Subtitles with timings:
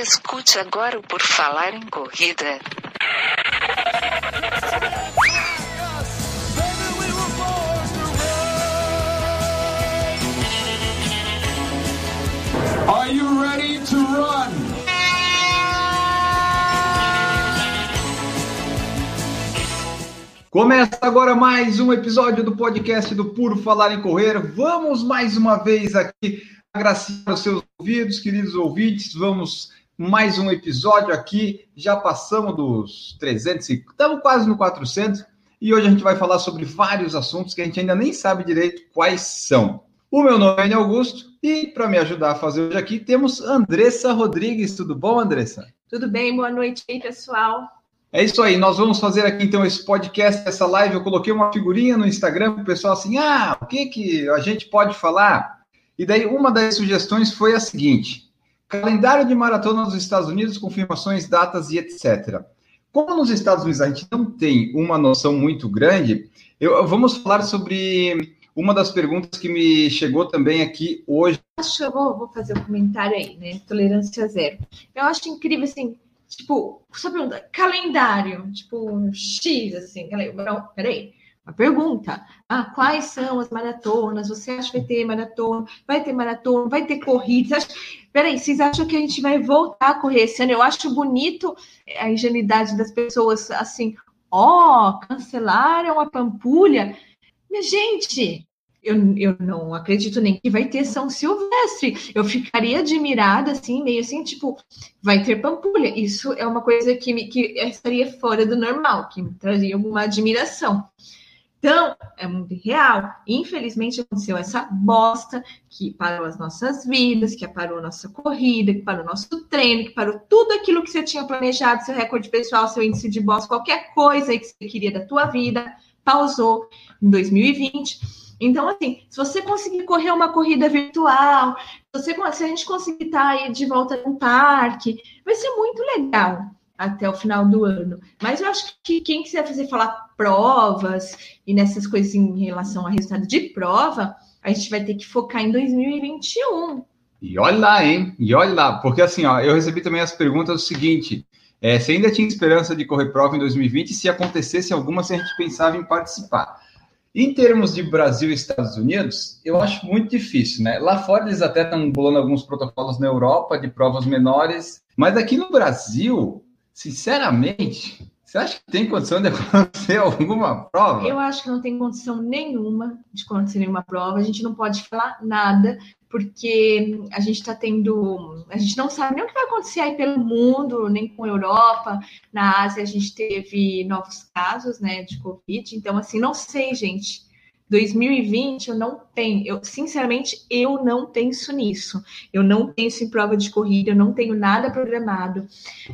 [0.00, 2.60] Escute agora o Por Falar em Corrida.
[12.86, 14.52] Are you ready to run?
[20.48, 24.38] Começa agora mais um episódio do podcast do Puro Falar em Correr.
[24.54, 26.40] Vamos mais uma vez aqui
[26.72, 29.12] agraciar os seus ouvidos, queridos ouvintes.
[29.12, 31.64] Vamos mais um episódio aqui.
[31.74, 35.24] Já passamos dos 300, estamos quase no 400.
[35.60, 38.44] E hoje a gente vai falar sobre vários assuntos que a gente ainda nem sabe
[38.44, 39.82] direito quais são.
[40.08, 44.12] O meu nome é Augusto e para me ajudar a fazer hoje aqui temos Andressa
[44.12, 44.76] Rodrigues.
[44.76, 45.66] Tudo bom, Andressa?
[45.90, 46.36] Tudo bem?
[46.36, 47.68] Boa noite aí, pessoal.
[48.12, 50.94] É isso aí, nós vamos fazer aqui então esse podcast, essa live.
[50.94, 54.38] Eu coloquei uma figurinha no Instagram para o pessoal assim: ah, o que, que a
[54.38, 55.58] gente pode falar?
[55.98, 58.27] E daí uma das sugestões foi a seguinte:
[58.68, 62.42] calendário de maratona nos Estados Unidos, confirmações, datas e etc.
[62.92, 67.42] Como nos Estados Unidos a gente não tem uma noção muito grande, eu, vamos falar
[67.42, 71.40] sobre uma das perguntas que me chegou também aqui hoje.
[71.58, 73.60] Acho eu vou, fazer um comentário aí, né?
[73.66, 74.58] Tolerância zero.
[74.94, 75.96] Eu acho incrível assim
[76.28, 81.14] tipo, só pergunta, calendário, tipo, X, assim, não, peraí,
[81.44, 86.12] uma pergunta, ah, quais são as maratonas, você acha que vai ter maratona, vai ter
[86.12, 87.68] maratona, vai ter corrida, acha...
[88.18, 90.50] peraí, vocês acham que a gente vai voltar a correr esse ano?
[90.50, 91.56] Eu acho bonito
[92.00, 93.94] a ingenuidade das pessoas, assim,
[94.28, 96.96] ó, oh, cancelaram a Pampulha,
[97.48, 98.44] minha gente,
[98.82, 102.10] eu, eu não acredito nem que vai ter São Silvestre.
[102.12, 104.56] Eu ficaria admirada, assim, meio assim, tipo,
[105.00, 105.96] vai ter Pampulha.
[105.96, 110.02] Isso é uma coisa que, me, que estaria fora do normal, que me traria alguma
[110.02, 110.82] admiração.
[111.58, 113.16] Então, é muito real.
[113.26, 119.02] Infelizmente, aconteceu essa bosta que parou as nossas vidas, que parou nossa corrida, que parou
[119.02, 122.82] o nosso treino, que parou tudo aquilo que você tinha planejado, seu recorde pessoal, seu
[122.82, 125.74] índice de boss, qualquer coisa que você queria da tua vida,
[126.04, 126.68] pausou
[127.02, 128.00] em 2020.
[128.40, 131.56] Então, assim, se você conseguir correr uma corrida virtual,
[131.96, 135.50] se, você, se a gente conseguir estar tá aí de volta no parque, vai ser
[135.56, 137.98] muito legal até o final do ano.
[138.22, 142.90] Mas eu acho que quem quiser fazer falar provas e nessas coisas em relação a
[142.90, 146.82] resultado de prova, a gente vai ter que focar em 2021.
[147.22, 148.14] E olha lá, hein?
[148.18, 151.24] E olha lá, porque assim, ó, eu recebi também as perguntas do seguinte:
[151.62, 153.94] é, você ainda tinha esperança de correr prova em 2020?
[153.94, 156.60] Se acontecesse alguma, se a gente pensava em participar.
[157.14, 160.78] Em termos de Brasil e Estados Unidos, eu acho muito difícil, né?
[160.78, 165.36] Lá fora eles até estão bolando alguns protocolos na Europa de provas menores, mas aqui
[165.36, 171.08] no Brasil, sinceramente, você acha que tem condição de acontecer alguma prova?
[171.08, 174.18] Eu acho que não tem condição nenhuma de acontecer nenhuma prova.
[174.18, 175.78] A gente não pode falar nada,
[176.10, 178.44] porque a gente está tendo.
[178.50, 181.28] A gente não sabe nem o que vai acontecer aí pelo mundo, nem com a
[181.28, 182.00] Europa.
[182.30, 185.74] Na Ásia, a gente teve novos casos né, de Covid.
[185.74, 187.26] Então, assim, não sei, gente.
[187.70, 192.02] 2020 eu não tenho, eu sinceramente eu não penso nisso.
[192.32, 195.46] Eu não penso em prova de corrida, eu não tenho nada programado.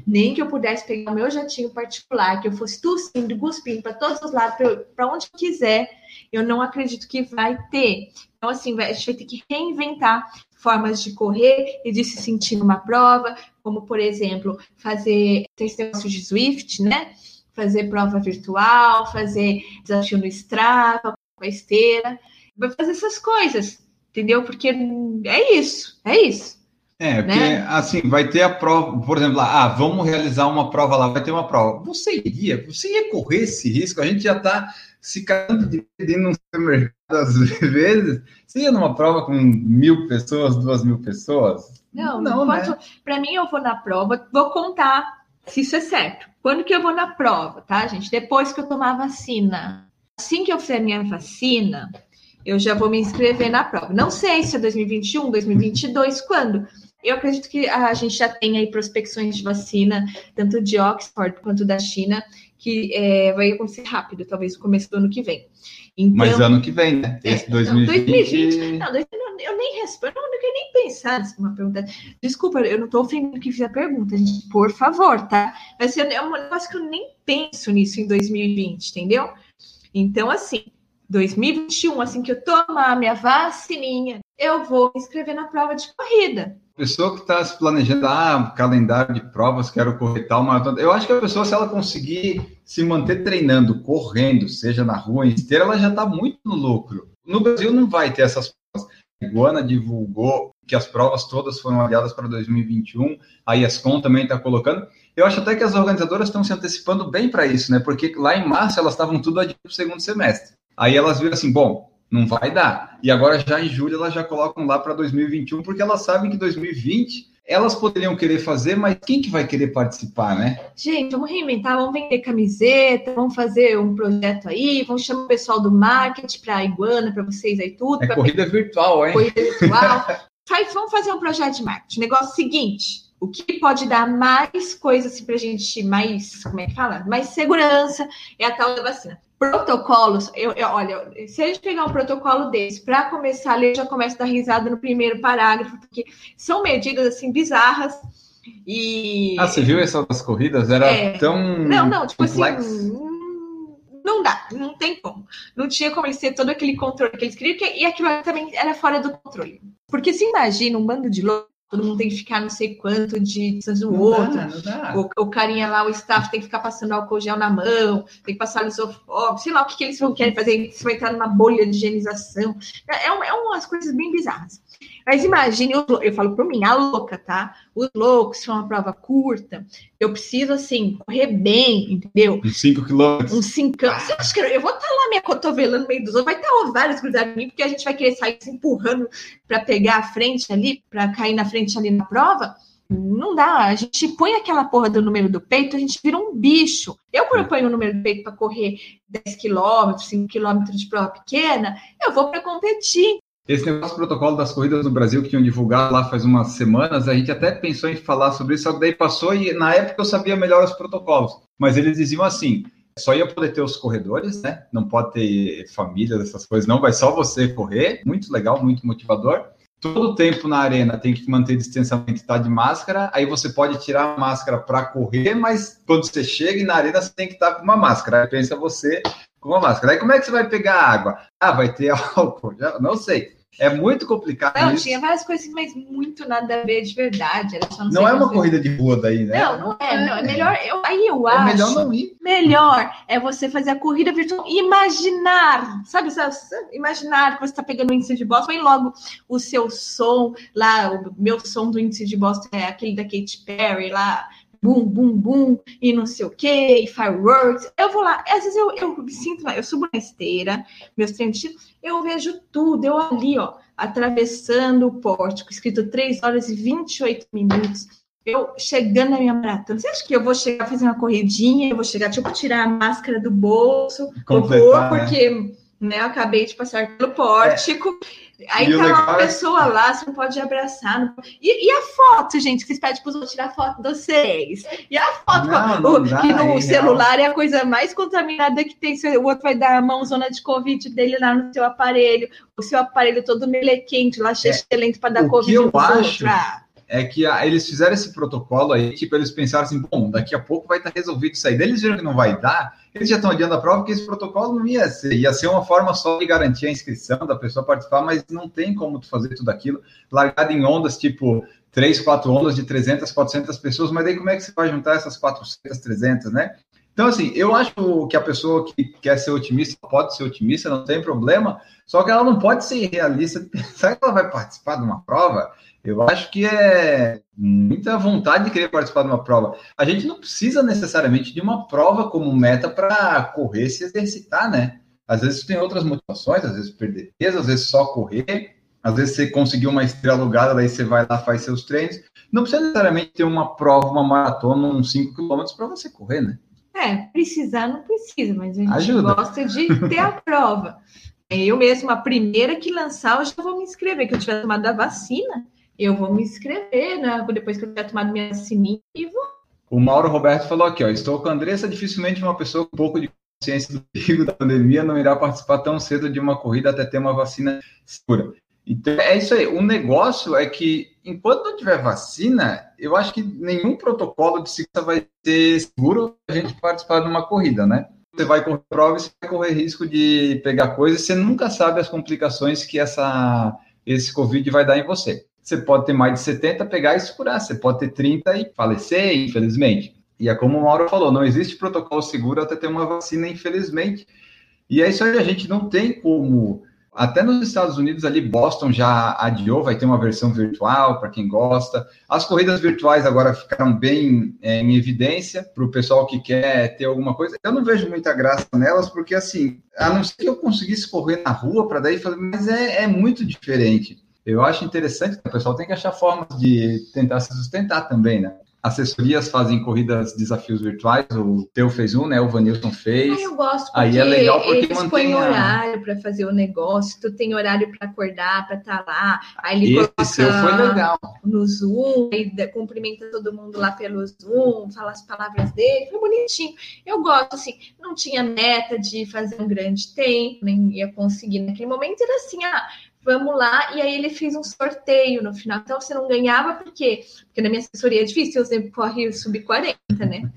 [0.07, 3.95] Nem que eu pudesse pegar o meu jatinho particular, que eu fosse tossindo, cuspindo para
[3.95, 4.57] todos os lados,
[4.95, 5.91] para onde quiser,
[6.33, 8.09] eu não acredito que vai ter.
[8.37, 10.25] Então, assim, a gente vai ter que reinventar
[10.57, 16.25] formas de correr e de se sentir numa prova, como, por exemplo, fazer negócio de
[16.25, 17.13] Swift, né?
[17.53, 22.19] Fazer prova virtual, fazer desafio no Strava, com a esteira,
[22.57, 23.79] vai fazer essas coisas,
[24.11, 24.43] entendeu?
[24.45, 26.63] Porque é isso, é isso.
[26.99, 27.67] É, porque né?
[27.69, 31.23] assim, vai ter a prova, por exemplo, lá, ah, vamos realizar uma prova lá, vai
[31.23, 31.83] ter uma prova.
[31.85, 36.17] Você iria, você ia correr esse risco, a gente já está se cagando de ir
[36.17, 41.85] num supermercado às vezes, você ia numa prova com mil pessoas, duas mil pessoas?
[41.93, 42.77] Não, não né?
[43.05, 46.27] para mim eu vou na prova, vou contar se isso é certo.
[46.43, 48.11] Quando que eu vou na prova, tá, gente?
[48.11, 49.89] Depois que eu tomar a vacina.
[50.19, 51.91] Assim que eu fizer minha vacina,
[52.47, 53.93] eu já vou me inscrever na prova.
[53.93, 56.67] Não sei se é 2021, 2022, quando.
[57.03, 61.65] Eu acredito que a gente já tem aí prospecções de vacina, tanto de Oxford quanto
[61.65, 62.25] da China,
[62.57, 65.47] que é, vai acontecer rápido, talvez no começo do ano que vem.
[65.97, 67.21] Então, Mas ano que vem, né?
[67.23, 68.79] É, Esse é, 2020...
[68.79, 69.13] Não, 2020...
[69.13, 71.85] Não, eu nem respondo, eu não quero nem pensar nessa pergunta.
[72.23, 75.53] Desculpa, eu não estou ofendendo que fiz a pergunta, gente, por favor, tá?
[75.79, 79.29] Mas é um negócio que eu nem penso nisso em 2020, entendeu?
[79.95, 80.65] Então, assim,
[81.09, 86.59] 2021, assim que eu tomar minha vacininha, eu vou me inscrever na prova de corrida.
[86.77, 90.81] Pessoa que está se planejando, ah, calendário de provas, quero correr tal maratona.
[90.81, 95.25] Eu acho que a pessoa, se ela conseguir se manter treinando, correndo, seja na rua,
[95.25, 97.09] em esteira, ela já está muito no lucro.
[97.25, 98.91] No Brasil não vai ter essas provas.
[99.23, 104.87] Iguana divulgou que as provas todas foram adiadas para 2021, a ESCOM também está colocando.
[105.17, 107.79] Eu acho até que as organizadoras estão se antecipando bem para isso, né?
[107.79, 110.55] Porque lá em março elas estavam tudo adiado para o segundo semestre.
[110.77, 112.99] Aí elas viram assim, bom, não vai dar.
[113.03, 116.37] E agora já em julho elas já colocam lá para 2021, porque elas sabem que
[116.37, 120.59] 2020 elas poderiam querer fazer, mas quem que vai querer participar, né?
[120.75, 125.61] Gente, vamos reinventar, vamos vender camiseta, vamos fazer um projeto aí, vamos chamar o pessoal
[125.61, 128.03] do marketing para a Iguana, para vocês aí tudo.
[128.03, 129.13] É corrida virtual, hein?
[129.13, 130.07] Corrida virtual.
[130.49, 132.01] Faz, vamos fazer um projeto de marketing.
[132.01, 136.67] Negócio seguinte, o que pode dar mais coisa assim, para a gente, mais, como é
[136.67, 137.05] que fala?
[137.07, 138.09] Mais segurança
[138.39, 142.51] é a tal da vacina protocolos, eu, eu, olha, se a gente pegar um protocolo
[142.51, 146.05] desse para começar a ler, eu já começo a dar risada no primeiro parágrafo, porque
[146.37, 147.95] são medidas assim bizarras
[148.67, 149.37] e.
[149.39, 150.71] Ah, você viu essa das corridas?
[150.71, 151.19] Era é...
[151.19, 151.59] tão.
[151.59, 152.69] Não, não, tipo complexo.
[152.69, 153.05] assim.
[154.05, 155.27] Não dá, não tem como.
[155.57, 158.75] Não tinha como ele ser todo aquele controle que eles queriam, e aquilo também era
[158.75, 159.63] fora do controle.
[159.89, 163.19] Porque se imagina um bando de loucos todo mundo tem que ficar não sei quanto
[163.19, 164.35] de distância do outro.
[164.63, 164.97] Dá, dá.
[164.97, 168.35] O, o, carinha lá, o staff tem que ficar passando álcool gel na mão, tem
[168.35, 171.13] que passar lisofóbico, sei lá o que, que eles vão querer fazer, se vai entrar
[171.13, 172.57] numa bolha de higienização.
[172.89, 174.63] É, é, é umas coisas bem bizarras.
[175.07, 177.55] Mas imagine, eu, eu falo por mim, a louca, tá?
[177.75, 179.67] Os loucos, se uma prova curta,
[180.01, 182.41] eu preciso, assim, correr bem, entendeu?
[182.43, 183.33] Uns 5 quilômetros.
[183.33, 186.15] Uns 5 Você acha que eu vou estar tá lá me acotovelando no meio dos
[186.15, 186.35] outros?
[186.35, 189.07] Vai estar tá vários grudados em mim, porque a gente vai querer sair se empurrando
[189.47, 192.55] para pegar a frente ali, para cair na frente ali na prova?
[192.89, 196.35] Não dá, a gente põe aquela porra do número do peito, a gente vira um
[196.35, 196.97] bicho.
[197.13, 198.79] Eu, quando eu ponho o número do peito para correr
[199.09, 203.19] 10 quilômetros, 5 quilômetros de prova pequena, eu vou para competir.
[203.47, 207.15] Esse negócio protocolo das corridas no Brasil que tinham divulgado lá faz umas semanas, a
[207.15, 210.05] gente até pensou em falar sobre isso, só que daí passou e na época eu
[210.07, 211.33] sabia melhor os protocolos.
[211.59, 212.65] Mas eles diziam assim:
[212.99, 214.65] só ia poder ter os corredores, né?
[214.73, 218.01] Não pode ter família, essas coisas, não, vai só você correr.
[218.07, 219.45] Muito legal, muito motivador.
[219.79, 223.11] Todo tempo na arena tem que manter distanciamento tá de máscara.
[223.13, 227.13] Aí você pode tirar a máscara para correr, mas quando você chega na arena, você
[227.15, 228.23] tem que estar tá com uma máscara.
[228.23, 229.03] Aí pensa você
[229.45, 229.93] com uma máscara.
[229.93, 231.19] Aí como é que você vai pegar água?
[231.39, 232.55] Ah, vai ter álcool?
[232.59, 233.35] Já, não sei.
[233.61, 234.61] É muito complicado.
[234.61, 234.83] Não, isso.
[234.83, 237.61] tinha várias coisas, mas muito nada a ver de verdade.
[237.79, 239.39] não, não é uma corrida de rua daí, né?
[239.39, 240.07] Não, não é.
[240.07, 240.59] Não, é melhor.
[240.67, 241.45] Eu, aí eu é acho.
[241.45, 242.17] melhor não ir.
[242.21, 244.45] Melhor é você fazer a corrida virtual.
[244.49, 246.11] Imaginar, sabe?
[246.11, 246.35] sabe
[246.73, 248.93] imaginar que você está pegando o índice de Boston, e logo
[249.29, 253.45] o seu som lá, o meu som do índice de Boston é aquele da Katy
[253.47, 254.27] Perry lá
[254.65, 257.71] bum, bum, bum, e não sei o que, e fireworks.
[257.77, 260.65] Eu vou lá, às vezes eu, eu me sinto, eu subo na esteira,
[260.97, 266.49] meus treinos de eu vejo tudo, eu ali, ó, atravessando o pórtico, escrito 3 horas
[266.49, 267.87] e 28 minutos.
[268.25, 271.69] Eu chegando na minha maratona, você acha que eu vou chegar fazer uma corridinha?
[271.69, 274.89] Eu vou chegar, tipo, tirar a máscara do bolso, Completar, vou, né?
[274.89, 277.99] porque né, eu acabei de passar pelo pórtico.
[278.21, 280.99] É Aí e tá uma é pessoa lá, você não pode abraçar.
[280.99, 281.15] Não.
[281.41, 284.65] E, e, a foto, gente, que vocês pedem para os tirar foto de vocês.
[284.91, 287.29] E a foto, não, não o, dá, que no é celular real.
[287.29, 288.97] é a coisa mais contaminada que tem.
[289.17, 292.79] O outro vai dar a mãozona de Covid dele lá no seu aparelho, o seu
[292.79, 295.53] aparelho todo melequente, lá cheio é, para dar o Covid.
[295.53, 296.64] Que eu acho ah.
[296.95, 300.39] É que a, eles fizeram esse protocolo aí, tipo, eles pensaram assim, bom, daqui a
[300.39, 301.59] pouco vai estar resolvido isso aí.
[301.59, 304.07] Daí eles viram que não vai dar, eles já estão adiando a prova porque esse
[304.07, 307.67] protocolo não ia ser, ia ser uma forma só de garantir a inscrição da pessoa
[307.67, 312.31] participar, mas não tem como tu fazer tudo aquilo largado em ondas, tipo, três, quatro
[312.31, 315.77] ondas de 300, 400 pessoas, mas daí como é que você vai juntar essas 400,
[315.79, 316.55] 300, né?
[316.93, 320.85] Então, assim, eu acho que a pessoa que quer ser otimista pode ser otimista, não
[320.85, 324.85] tem problema, só que ela não pode ser realista pensar que ela vai participar de
[324.85, 325.51] uma prova
[325.85, 329.55] eu acho que é muita vontade de querer participar de uma prova.
[329.77, 334.81] A gente não precisa necessariamente de uma prova como meta para correr, se exercitar, né?
[335.07, 339.15] Às vezes tem outras motivações, às vezes perder peso, às vezes só correr, às vezes
[339.15, 342.01] você conseguiu uma estrela alugada, daí você vai lá, faz seus treinos.
[342.33, 346.39] Não precisa necessariamente ter uma prova, uma maratona, uns 5 quilômetros para você correr, né?
[346.75, 349.15] É, precisar não precisa, mas a gente Ajuda.
[349.15, 350.79] gosta de ter a prova.
[351.31, 354.67] Eu mesma, a primeira que lançar, eu já vou me inscrever, que eu tiver tomado
[354.67, 355.45] a vacina
[355.79, 357.25] eu vou me inscrever, né?
[357.33, 359.25] Depois que eu tiver tomado minha vacininha e vou.
[359.71, 360.89] O Mauro Roberto falou aqui, ó.
[360.89, 364.83] Estou com a Andressa, dificilmente uma pessoa com pouco de consciência do perigo da pandemia
[364.83, 368.33] não irá participar tão cedo de uma corrida até ter uma vacina segura.
[368.67, 369.47] Então, é isso aí.
[369.47, 374.83] O negócio é que, enquanto não tiver vacina, eu acho que nenhum protocolo de segurança
[374.83, 377.87] vai ser seguro a gente participar de uma corrida, né?
[378.15, 381.81] Você vai correr prova e você vai correr risco de pegar coisas, você nunca sabe
[381.81, 383.55] as complicações que essa,
[383.85, 385.27] esse Covid vai dar em você.
[385.45, 387.39] Você pode ter mais de 70, pegar e se curar.
[387.39, 389.95] Você pode ter 30 e falecer, infelizmente.
[390.19, 394.07] E é como o Mauro falou, não existe protocolo seguro até ter uma vacina, infelizmente.
[394.71, 396.63] E é isso aí, a gente não tem como
[396.95, 401.29] Até nos Estados Unidos, ali, Boston já adiou, vai ter uma versão virtual para quem
[401.29, 401.87] gosta.
[402.09, 406.85] As corridas virtuais agora ficaram bem é, em evidência para o pessoal que quer ter
[406.85, 407.37] alguma coisa.
[407.43, 411.21] Eu não vejo muita graça nelas, porque assim, a não ser que eu conseguisse correr
[411.25, 414.04] na rua para daí mas é, é muito diferente.
[414.25, 418.35] Eu acho interessante o pessoal tem que achar formas de tentar se sustentar também, né?
[418.65, 421.05] assessorias fazem corridas, desafios virtuais.
[421.11, 422.19] O teu fez um, né?
[422.19, 423.15] O Vanilson fez.
[423.19, 426.25] Ah, eu gosto porque Aí é legal porque eles mantém põem a- horário para fazer
[426.25, 429.21] o negócio, tu tem horário para acordar, para estar lá.
[429.37, 430.99] Aí ele Esse coloca seu foi legal.
[431.23, 436.55] no Zoom, aí cumprimenta todo mundo lá pelo Zoom, fala as palavras dele, foi bonitinho.
[436.87, 441.69] Eu gosto, assim, não tinha meta de fazer um grande tempo, nem ia conseguir naquele
[441.69, 442.67] momento, era assim, ah,
[443.05, 445.61] vamos lá, e aí ele fez um sorteio no final.
[445.61, 447.05] Então você não ganhava, por quê?
[447.27, 450.31] Porque na minha assessoria é difícil, eu sempre corre sub-40, né?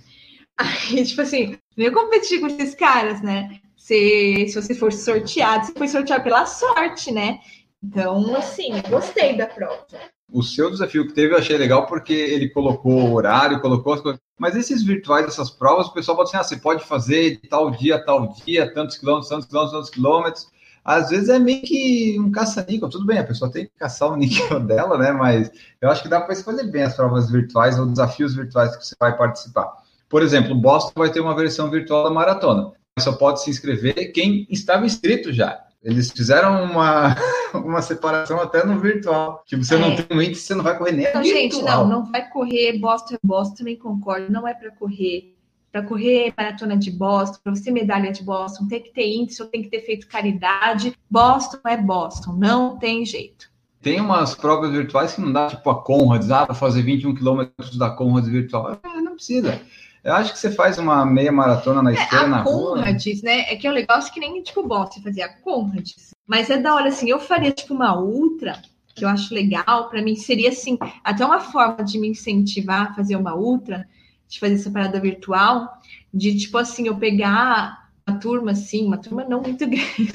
[0.58, 3.60] Aí, tipo assim, nem eu competir com esses caras, né?
[3.76, 7.40] Se, se você for sorteado, você foi sorteado pela sorte, né?
[7.82, 9.86] Então, assim, gostei da prova.
[10.30, 14.02] O seu desafio que teve eu achei legal porque ele colocou o horário, colocou as
[14.02, 14.20] coisas.
[14.38, 17.72] Mas esses virtuais, essas provas, o pessoal pode dizer, ah, você pode fazer de tal
[17.72, 20.57] dia, tal dia, tantos quilômetros, tantos quilômetros, tantos quilômetros.
[20.88, 22.88] Às vezes é meio que um caça-níquel.
[22.90, 25.12] Tudo bem, a pessoa tem que caçar o níquel dela, né?
[25.12, 25.52] Mas
[25.82, 28.96] eu acho que dá para escolher bem as provas virtuais ou desafios virtuais que você
[28.98, 29.70] vai participar.
[30.08, 32.72] Por exemplo, o Boston vai ter uma versão virtual da maratona.
[33.00, 35.60] Só pode se inscrever quem estava inscrito já.
[35.84, 37.16] Eles fizeram uma,
[37.54, 39.44] uma separação até no virtual.
[39.46, 40.02] Tipo, você não É.
[40.02, 41.86] tem um índice, você não vai correr nem Então, gente, virtual.
[41.86, 45.36] não, não vai correr Boston é Boston, também concordo, não é para correr.
[45.78, 49.62] Para correr maratona de Boston, para você medalha de Boston, tem que ter índice, tem
[49.62, 50.98] que ter feito caridade.
[51.08, 53.52] Boston é Boston, não tem jeito.
[53.80, 57.92] Tem umas provas virtuais que não dá, tipo a Conrads, ah, fazer 21 quilômetros da
[57.92, 58.80] Conrads virtual.
[58.82, 59.62] Ah, não precisa.
[60.04, 62.78] Eu acho que você faz uma meia maratona na esteira, na a rua.
[62.78, 63.42] Conrads, né?
[63.42, 66.16] É que é um negócio que nem tipo Boston fazia a Conrads.
[66.26, 68.60] Mas é da hora, assim, eu faria tipo uma ultra,
[68.96, 72.94] que eu acho legal, para mim seria assim, até uma forma de me incentivar a
[72.96, 73.88] fazer uma ultra,
[74.28, 75.82] de fazer essa parada virtual,
[76.14, 80.14] de tipo assim, eu pegar uma turma assim, uma turma não muito grande,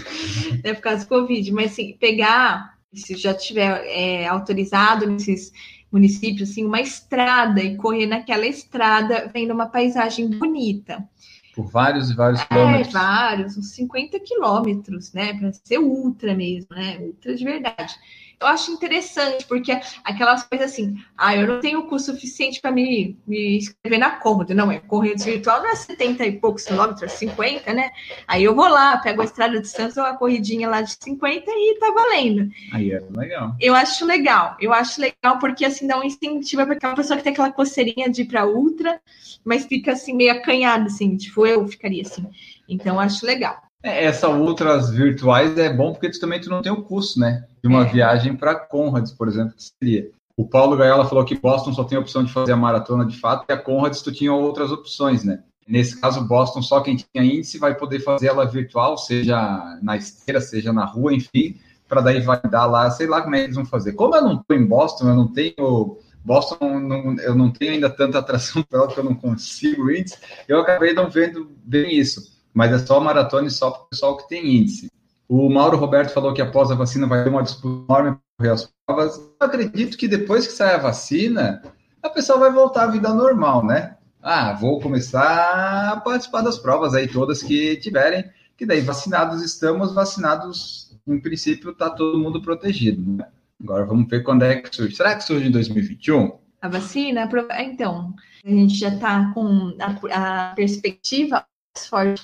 [0.65, 5.53] né, por causa do Covid, mas assim, pegar, se já tiver é, autorizado nesses
[5.91, 11.07] municípios, assim, uma estrada e correr naquela estrada, vendo uma paisagem bonita.
[11.55, 12.93] Por vários e vários É, quilômetros.
[12.93, 15.35] vários, uns 50 quilômetros, né?
[15.39, 16.99] Para ser ultra mesmo, né?
[16.99, 17.95] Ultra de verdade.
[18.43, 22.73] Eu acho interessante, porque aquelas coisas assim, ah, eu não tenho o custo suficiente para
[22.73, 24.51] me, me inscrever na Conrad.
[24.51, 27.93] Não, é corrida virtual, não é 70 e poucos quilômetros, 50, né?
[28.27, 31.79] Aí eu vou lá, pego a Estrada de Santos, uma corridinha lá de 50 e
[31.79, 32.51] tá valendo.
[32.73, 33.55] Aí é legal.
[33.61, 37.23] Eu acho legal, eu acho legal porque assim dá um incentivo para aquela pessoa que
[37.23, 39.01] tem aquela coceirinha de ir para ultra,
[39.45, 42.27] mas fica assim meio acanhado, assim, tipo eu ficaria assim.
[42.69, 43.63] Então eu acho legal.
[43.83, 47.45] É, Essa ultras virtuais é bom porque tu também tu não tem o custo, né?
[47.63, 47.93] De uma É.
[47.93, 50.11] viagem para Conrads, por exemplo, que seria.
[50.37, 53.19] O Paulo Gaiola falou que Boston só tem a opção de fazer a maratona de
[53.19, 55.41] fato, e a Conrads tu tinha outras opções, né?
[55.69, 60.41] Nesse caso, Boston, só quem tinha índice vai poder fazer ela virtual, seja na esteira,
[60.41, 61.57] seja na rua, enfim,
[61.89, 63.93] para daí vai dar lá, sei lá como é que eles vão fazer.
[63.93, 65.99] Como eu não estou em Boston, eu não tenho.
[66.25, 70.17] Boston, não- eu não tenho ainda tanta atração para ela que eu não consigo índice,
[70.49, 72.32] eu acabei não vendo bem isso.
[72.55, 74.91] Mas é só maratona e só para o pessoal que tem índice.
[75.29, 78.71] O Mauro Roberto falou que após a vacina vai ter uma disputa enorme para as
[78.87, 79.17] provas.
[79.17, 81.63] Eu acredito que depois que sair a vacina,
[82.03, 83.97] a pessoa vai voltar à vida normal, né?
[84.23, 88.25] Ah, vou começar a participar das provas aí todas que tiverem,
[88.57, 93.27] que daí vacinados estamos, vacinados, em princípio, tá todo mundo protegido, né?
[93.63, 94.95] Agora vamos ver quando é que surge.
[94.95, 96.33] Será que surge em 2021?
[96.61, 99.75] A vacina, prova- então, a gente já está com
[100.11, 101.45] a, a perspectiva
[101.77, 102.21] Oxford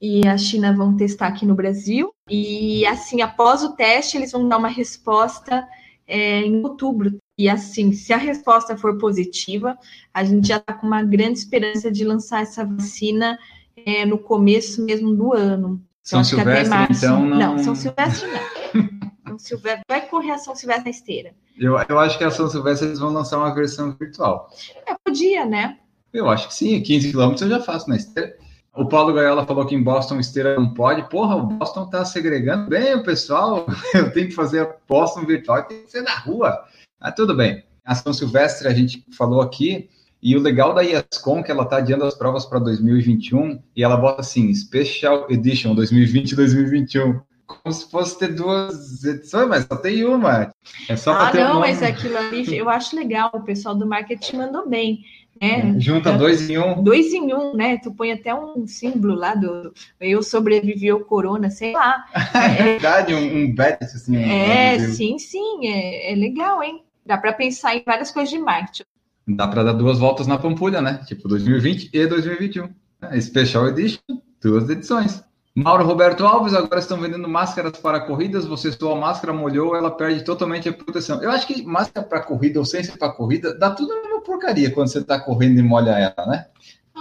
[0.00, 2.12] e a China vão testar aqui no Brasil.
[2.28, 5.66] E assim, após o teste, eles vão dar uma resposta
[6.06, 7.16] é, em outubro.
[7.38, 9.76] E assim, se a resposta for positiva,
[10.12, 13.38] a gente já está com uma grande esperança de lançar essa vacina
[13.76, 15.82] é, no começo mesmo do ano.
[16.02, 17.04] São acho que até Silvestre, março.
[17.04, 18.84] então, não- Não, São Silvestre não.
[19.26, 21.34] São Silvestre, vai correr a São Silvestre na esteira.
[21.58, 24.50] Eu, eu acho que a São Silvestre eles vão lançar uma versão virtual.
[24.86, 25.78] É, podia, né?
[26.12, 28.36] Eu acho que sim, 15 quilômetros eu já faço na esteira.
[28.76, 31.08] O Paulo Gaiola falou que em Boston esteira não pode.
[31.08, 33.66] Porra, o Boston tá segregando bem o pessoal.
[33.94, 36.64] Eu tenho que fazer a Boston virtual, tem que ser na rua.
[37.00, 37.62] Ah, tudo bem.
[37.84, 39.88] A São Silvestre a gente falou aqui.
[40.20, 43.84] E o legal da IASCOM é que ela tá adiando as provas para 2021 e
[43.84, 47.20] ela bota assim, Special Edition 2020-2021.
[47.46, 50.50] Como se fosse ter duas edições, mas só tem uma.
[50.88, 51.60] É só Ah, um não, nome.
[51.60, 53.30] mas aquilo ali eu acho legal.
[53.34, 55.04] O pessoal do marketing mandou bem.
[55.40, 55.74] Né?
[55.78, 56.82] Junta dois em um.
[56.82, 57.78] Dois em um, né?
[57.78, 62.04] Tu põe até um símbolo lá do eu sobrevivi ao corona, sei lá.
[62.34, 64.16] É verdade, um, um bet, assim.
[64.16, 66.82] É, um- sim, sim, é, é legal, hein?
[67.04, 68.84] Dá para pensar em várias coisas de marketing.
[69.26, 71.00] Dá para dar duas voltas na Pampulha, né?
[71.06, 72.68] Tipo 2020 e 2021.
[73.02, 74.00] É, Special Edition,
[74.42, 75.22] duas edições.
[75.56, 78.44] Mauro Roberto Alves, agora estão vendendo máscaras para corridas.
[78.44, 81.22] Você sua máscara molhou, ela perde totalmente a proteção.
[81.22, 84.20] Eu acho que máscara para corrida ou sem ser para corrida, dá tudo a mesma
[84.20, 86.46] porcaria quando você está correndo e molha ela, né?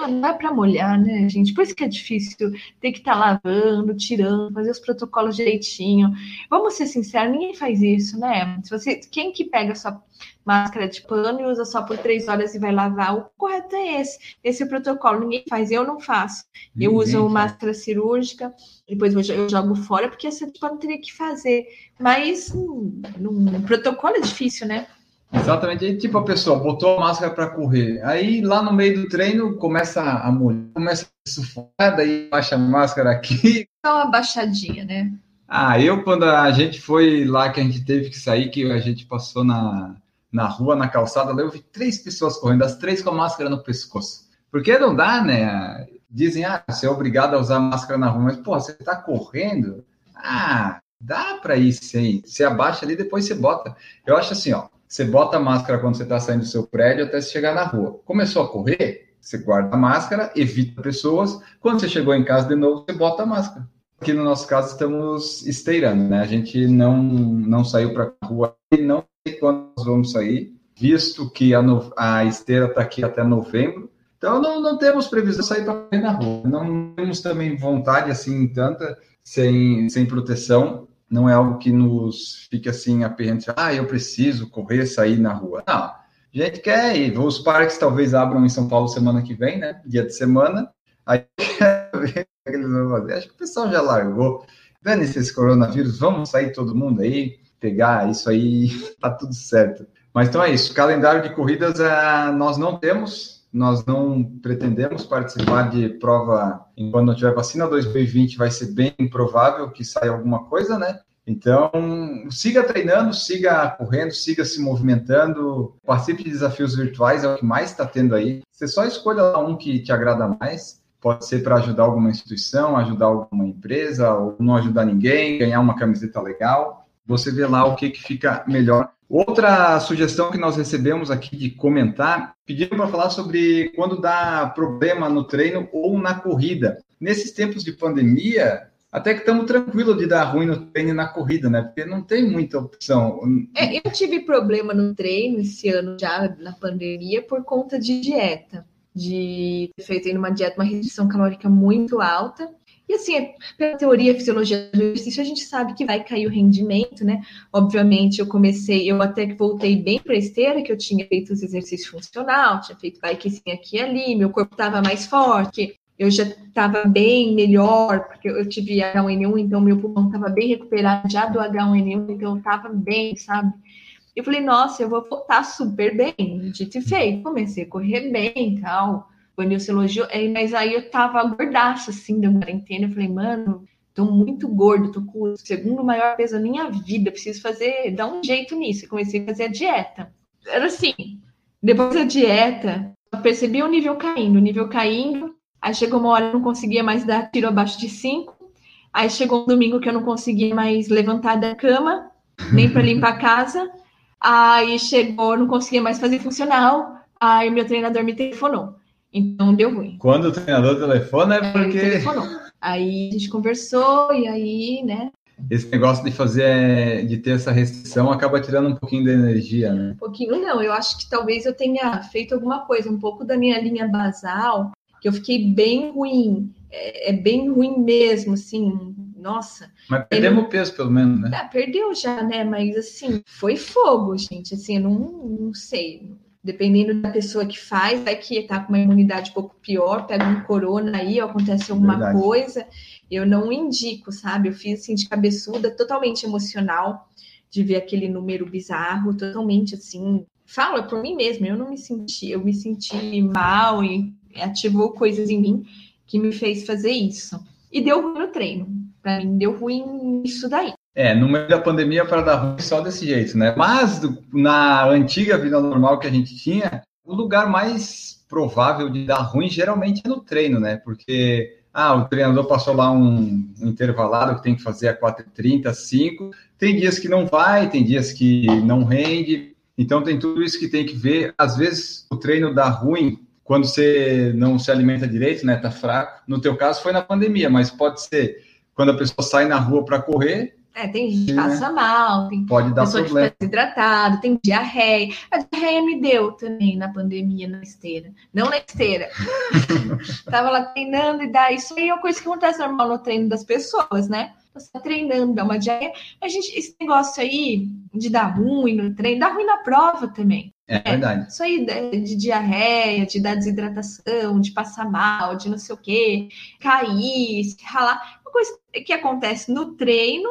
[0.04, 1.54] Ah, não é para molhar, né, gente?
[1.54, 6.12] Por isso que é difícil ter que estar lavando, tirando, fazer os protocolos direitinho.
[6.50, 8.60] Vamos ser sinceros, ninguém faz isso, né?
[8.64, 10.04] Se você, quem que pega sua
[10.46, 13.16] máscara de pano e usa só por três horas e vai lavar?
[13.16, 14.20] O correto é esse.
[14.44, 15.22] Esse é o protocolo.
[15.22, 16.44] Ninguém faz, eu não faço.
[16.78, 17.32] Eu Ninguém uso faz.
[17.32, 18.54] máscara cirúrgica,
[18.88, 21.66] depois eu jo- eu jogo fora, porque essa de pano teria que fazer.
[21.98, 24.86] Mas hum, num protocolo é difícil, né?
[25.34, 25.84] Exatamente.
[25.84, 28.02] Aí, tipo, a pessoa botou a máscara para correr.
[28.04, 32.60] Aí, lá no meio do treino, começa a molhar, começa a sufocar, daí baixa a
[32.60, 33.68] máscara aqui.
[33.86, 35.12] Só uma baixadinha, né?
[35.48, 38.80] Ah, eu, quando a gente foi lá, que a gente teve que sair, que a
[38.80, 39.96] gente passou na,
[40.32, 43.50] na rua, na calçada, lá eu vi três pessoas correndo, as três com a máscara
[43.50, 44.30] no pescoço.
[44.52, 45.88] Porque não dá, né?
[46.10, 49.84] Dizem, ah, você é obrigado a usar máscara na rua, mas, pô, você tá correndo?
[50.16, 52.22] Ah, dá para ir sem.
[52.26, 53.76] Você abaixa ali, depois você bota.
[54.06, 57.06] Eu acho assim, ó, você bota a máscara quando você tá saindo do seu prédio
[57.06, 58.00] até chegar na rua.
[58.06, 61.40] Começou a correr, você guarda a máscara, evita pessoas.
[61.60, 63.68] Quando você chegou em casa de novo, você bota a máscara.
[64.00, 66.20] Aqui no nosso caso estamos esteirando, né?
[66.20, 70.54] A gente não, não saiu para a rua e não sei quando nós vamos sair,
[70.80, 73.90] visto que a, no- a esteira está aqui até novembro.
[74.20, 76.44] Então não, não temos previsão de sair para na rua.
[76.46, 80.88] Não temos também vontade assim tanta sem, sem proteção.
[81.14, 85.64] Não é algo que nos fique assim aperrando, ah, eu preciso correr, sair na rua.
[85.68, 85.76] Não.
[85.76, 85.96] A
[86.34, 87.20] gente quer ir.
[87.20, 89.80] Os parques talvez abram em São Paulo semana que vem, né?
[89.86, 90.72] Dia de semana.
[91.06, 93.14] Aí ver o que eles vão fazer.
[93.14, 94.44] Acho que o pessoal já largou.
[94.82, 99.86] Dane-se esse coronavírus, vamos sair todo mundo aí, pegar isso aí, tá tudo certo.
[100.16, 100.74] Mas então é isso.
[100.74, 107.16] Calendário de corridas ah, nós não temos, nós não pretendemos participar de prova enquanto não
[107.16, 107.68] tiver vacina.
[107.68, 111.00] 2020 vai ser bem improvável que saia alguma coisa, né?
[111.26, 111.72] Então,
[112.30, 117.72] siga treinando, siga correndo, siga se movimentando, participe de desafios virtuais, é o que mais
[117.72, 118.42] está tendo aí.
[118.52, 120.82] Você só escolha um que te agrada mais.
[121.00, 125.76] Pode ser para ajudar alguma instituição, ajudar alguma empresa, ou não ajudar ninguém, ganhar uma
[125.76, 126.88] camiseta legal.
[127.06, 128.90] Você vê lá o que, que fica melhor.
[129.14, 135.08] Outra sugestão que nós recebemos aqui de comentar, pediram para falar sobre quando dá problema
[135.08, 136.80] no treino ou na corrida.
[137.00, 141.06] Nesses tempos de pandemia, até que estamos tranquilos de dar ruim no treino e na
[141.06, 141.62] corrida, né?
[141.62, 143.20] Porque não tem muita opção.
[143.56, 148.66] É, eu tive problema no treino esse ano já na pandemia por conta de dieta,
[148.96, 152.50] de ter feito uma dieta, uma restrição calórica muito alta.
[152.88, 157.06] E assim, pela teoria, fisiologia do exercício, a gente sabe que vai cair o rendimento,
[157.06, 157.22] né?
[157.52, 161.32] Obviamente, eu comecei, eu até que voltei bem para a esteira, que eu tinha feito
[161.32, 166.12] os exercícios funcional, tinha feito bikezinho aqui e ali, meu corpo estava mais forte, eu
[166.12, 171.26] já estava bem melhor, porque eu tive H1N1, então meu pulmão estava bem recuperado já
[171.28, 173.54] do H1N1, então eu estava bem, sabe?
[174.16, 177.24] Eu falei, nossa, eu vou voltar super bem, dito e feito.
[177.24, 179.10] Comecei a correr bem e tal.
[179.36, 182.86] O Nilson elogiou, é, mas aí eu tava gordaça, assim, da quarentena.
[182.86, 187.12] Eu falei, mano, tô muito gordo, tô com o segundo maior peso da minha vida,
[187.12, 188.86] preciso fazer, dar um jeito nisso.
[188.86, 190.14] Eu comecei a fazer a dieta.
[190.46, 190.94] Era assim,
[191.62, 195.34] depois da dieta, eu percebi o nível caindo, o nível caindo.
[195.62, 198.36] Aí chegou uma hora eu não conseguia mais dar tiro abaixo de 5.
[198.92, 202.12] Aí chegou um domingo que eu não conseguia mais levantar da cama,
[202.54, 203.72] nem para limpar a casa.
[204.20, 206.98] Aí chegou, não conseguia mais fazer funcional.
[207.20, 208.76] Aí meu treinador me telefonou.
[209.14, 209.98] Então deu ruim.
[210.00, 212.26] Quando o treinador telefona é Aí porque telefonou.
[212.60, 215.12] Aí a gente conversou e aí, né?
[215.50, 219.92] esse negócio de fazer, de ter essa restrição acaba tirando um pouquinho da energia, né?
[219.92, 220.62] Um pouquinho não.
[220.62, 224.72] Eu acho que talvez eu tenha feito alguma coisa, um pouco da minha linha basal,
[225.02, 226.54] que eu fiquei bem ruim.
[226.72, 228.96] É, é bem ruim mesmo, assim.
[229.18, 229.72] Nossa.
[229.90, 231.32] Mas perdemos peso, pelo menos, né?
[231.34, 232.44] Ah, perdeu já, né?
[232.44, 234.54] Mas assim, foi fogo, gente.
[234.54, 235.00] Assim, eu não,
[235.40, 236.12] não sei.
[236.44, 240.28] Dependendo da pessoa que faz, vai que tá com uma imunidade um pouco pior, pega
[240.28, 242.20] um corona aí, acontece alguma Verdade.
[242.20, 242.68] coisa.
[243.10, 244.50] Eu não indico, sabe?
[244.50, 247.08] Eu fiz assim de cabeçuda, totalmente emocional,
[247.50, 250.26] de ver aquele número bizarro, totalmente assim.
[250.46, 255.30] Fala por mim mesma, eu não me senti, eu me senti mal e ativou coisas
[255.30, 255.64] em mim
[256.06, 257.40] que me fez fazer isso.
[257.72, 258.68] E deu ruim no treino.
[259.02, 260.74] Pra mim, deu ruim isso daí.
[260.96, 263.54] É, no meio da pandemia para dar ruim só desse jeito, né?
[263.58, 264.02] Mas
[264.32, 269.50] na antiga vida normal que a gente tinha, o lugar mais provável de dar ruim
[269.50, 270.78] geralmente é no treino, né?
[270.78, 275.74] Porque ah, o treinador passou lá um, um intervalado que tem que fazer a 4h30,
[275.74, 276.32] 5.
[276.58, 279.56] Tem dias que não vai, tem dias que não rende.
[279.76, 281.34] Então tem tudo isso que tem que ver.
[281.36, 285.56] Às vezes o treino dá ruim quando você não se alimenta direito, né?
[285.56, 286.22] Tá fraco.
[286.28, 288.38] No teu caso foi na pandemia, mas pode ser
[288.76, 290.56] quando a pessoa sai na rua para correr.
[290.76, 293.30] É, tem gente que passa mal, tem pode dar pessoa problema.
[293.30, 295.14] que fica desidratado, tem diarreia.
[295.30, 298.12] A diarreia me deu também na pandemia, na esteira.
[298.34, 299.10] Não na esteira.
[300.26, 301.52] Tava lá treinando e dá.
[301.52, 304.34] Isso aí é uma coisa que acontece normal no treino das pessoas, né?
[304.56, 305.94] Você tá treinando, dá uma diarreia.
[306.20, 310.54] A gente, esse negócio aí de dar ruim no treino, dá ruim na prova também.
[310.68, 311.28] É, verdade.
[311.28, 315.78] Isso aí de, de diarreia, de dar desidratação, de passar mal, de não sei o
[315.78, 318.22] quê, cair, se ralar.
[318.24, 320.30] Uma coisa que acontece no treino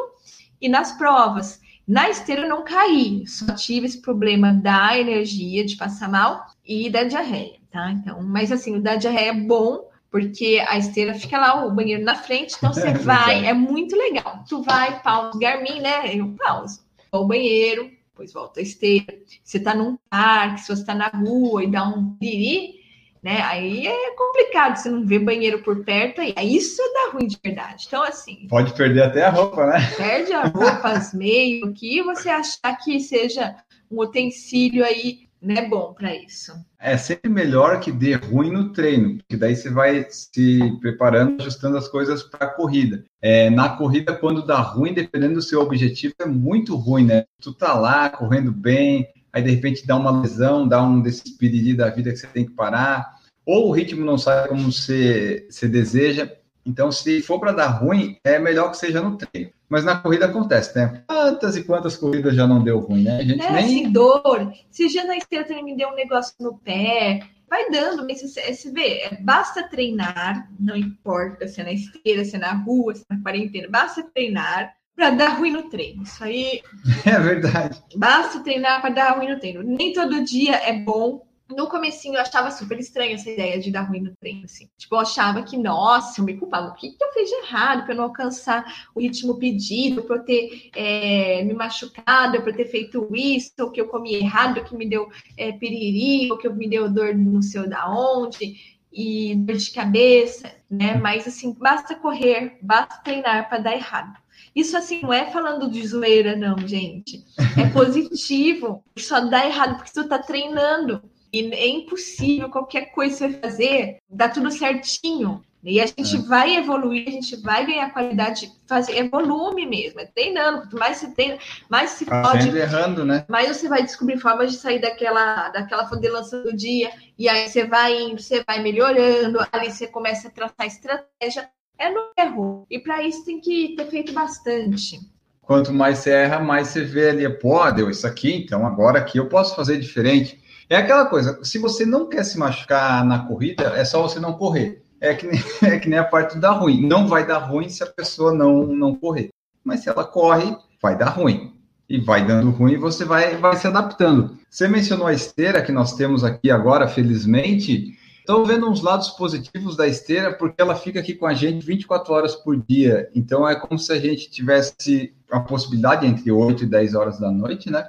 [0.63, 1.61] e nas provas.
[1.87, 6.89] Na esteira eu não caí, só tive esse problema da energia, de passar mal e
[6.89, 7.91] da diarreia, tá?
[7.91, 12.05] Então, mas assim, o da diarreia é bom, porque a esteira fica lá, o banheiro
[12.05, 14.45] na frente, então você É vai, é muito legal.
[14.49, 16.15] Tu vai, pausa, Garmin, né?
[16.15, 16.81] Eu pauso.
[17.11, 19.19] Vou ao banheiro, depois volta a esteira.
[19.43, 22.82] Você tá num parque, se você tá na rua e dá um piriri,
[23.23, 23.41] né?
[23.43, 27.85] Aí é complicado, você não vê banheiro por perto, aí isso dá ruim de verdade.
[27.87, 29.79] Então, assim, Pode perder até a roupa, né?
[29.97, 33.55] perde a roupa, as meias, o que você achar que seja
[33.91, 36.53] um utensílio aí, né, bom para isso.
[36.79, 41.77] É sempre melhor que dê ruim no treino, porque daí você vai se preparando, ajustando
[41.77, 43.05] as coisas para a corrida.
[43.21, 47.25] É, na corrida, quando dá ruim, dependendo do seu objetivo, é muito ruim, né?
[47.41, 51.75] Tu tá lá correndo bem, aí de repente dá uma lesão, dá um desses piriri
[51.75, 53.17] da vida que você tem que parar,
[53.47, 56.31] ou o ritmo não sai como você, você deseja.
[56.65, 59.51] Então, se for para dar ruim, é melhor que seja no treino.
[59.69, 61.03] Mas na corrida acontece, né?
[61.09, 63.17] Quantas e quantas corridas já não deu ruim, né?
[63.17, 63.91] A gente É, nem.
[63.91, 64.53] dor.
[64.71, 68.55] Se já na esteira também me deu um negócio no pé, vai dando, mas você,
[68.55, 72.95] você vê, é, basta treinar, não importa se é na esteira, se é na rua,
[72.95, 76.03] se é na quarentena, basta treinar para dar ruim no treino.
[76.03, 76.63] Isso aí
[77.05, 77.83] É verdade.
[77.97, 79.63] Basta treinar para dar ruim no treino.
[79.63, 81.27] Nem todo dia é bom.
[81.55, 84.69] No comecinho eu achava super estranha essa ideia de dar ruim no treino, assim.
[84.79, 86.69] Tipo, eu achava que, nossa, eu me culpava.
[86.69, 90.17] O que, que eu fiz de errado para eu não alcançar o ritmo pedido, para
[90.17, 94.65] eu ter é, me machucado, para eu ter feito isso, ou que eu comi errado,
[94.65, 98.55] que me deu é, piriri, ou que eu me deu dor não sei da onde,
[98.91, 100.95] e dor de cabeça, né?
[100.95, 104.23] Mas, assim, basta correr, basta treinar para dar errado.
[104.55, 107.25] Isso assim não é falando de zoeira, não, gente.
[107.59, 108.85] É positivo.
[108.99, 111.03] Só dá errado porque tu tá treinando.
[111.33, 115.43] E é impossível qualquer coisa que você fazer, dá tudo certinho.
[115.65, 116.19] E a gente É.
[116.19, 120.63] vai evoluir, a gente vai ganhar qualidade, fazer, é volume mesmo, é treinando.
[120.63, 121.39] Quanto mais você treina,
[121.71, 123.25] mais se Tá pode errando, né?
[123.29, 127.65] mas você vai descobrir formas de sair daquela, daquela fodelança do dia, e aí você
[127.65, 131.49] vai indo, você vai melhorando, ali você começa a traçar estratégia.
[131.79, 132.67] É no erro.
[132.71, 134.99] E para isso tem que ter feito bastante.
[135.41, 139.19] Quanto mais você erra, mais você vê ali, pô, deu isso aqui, então agora aqui
[139.19, 140.41] eu posso fazer diferente.
[140.71, 144.35] É aquela coisa, se você não quer se machucar na corrida, é só você não
[144.35, 144.83] correr.
[145.01, 146.87] É que nem, é que nem a parte dar ruim.
[146.87, 149.31] Não vai dar ruim se a pessoa não, não correr.
[149.65, 151.53] Mas se ela corre, vai dar ruim.
[151.89, 154.39] E vai dando ruim e você vai, vai se adaptando.
[154.49, 157.99] Você mencionou a esteira que nós temos aqui agora, felizmente.
[158.23, 162.15] Estou vendo uns lados positivos da esteira, porque ela fica aqui com a gente 24
[162.15, 163.11] horas por dia.
[163.17, 167.33] Então é como se a gente tivesse a possibilidade entre 8 e 10 horas da
[167.33, 167.85] noite, né?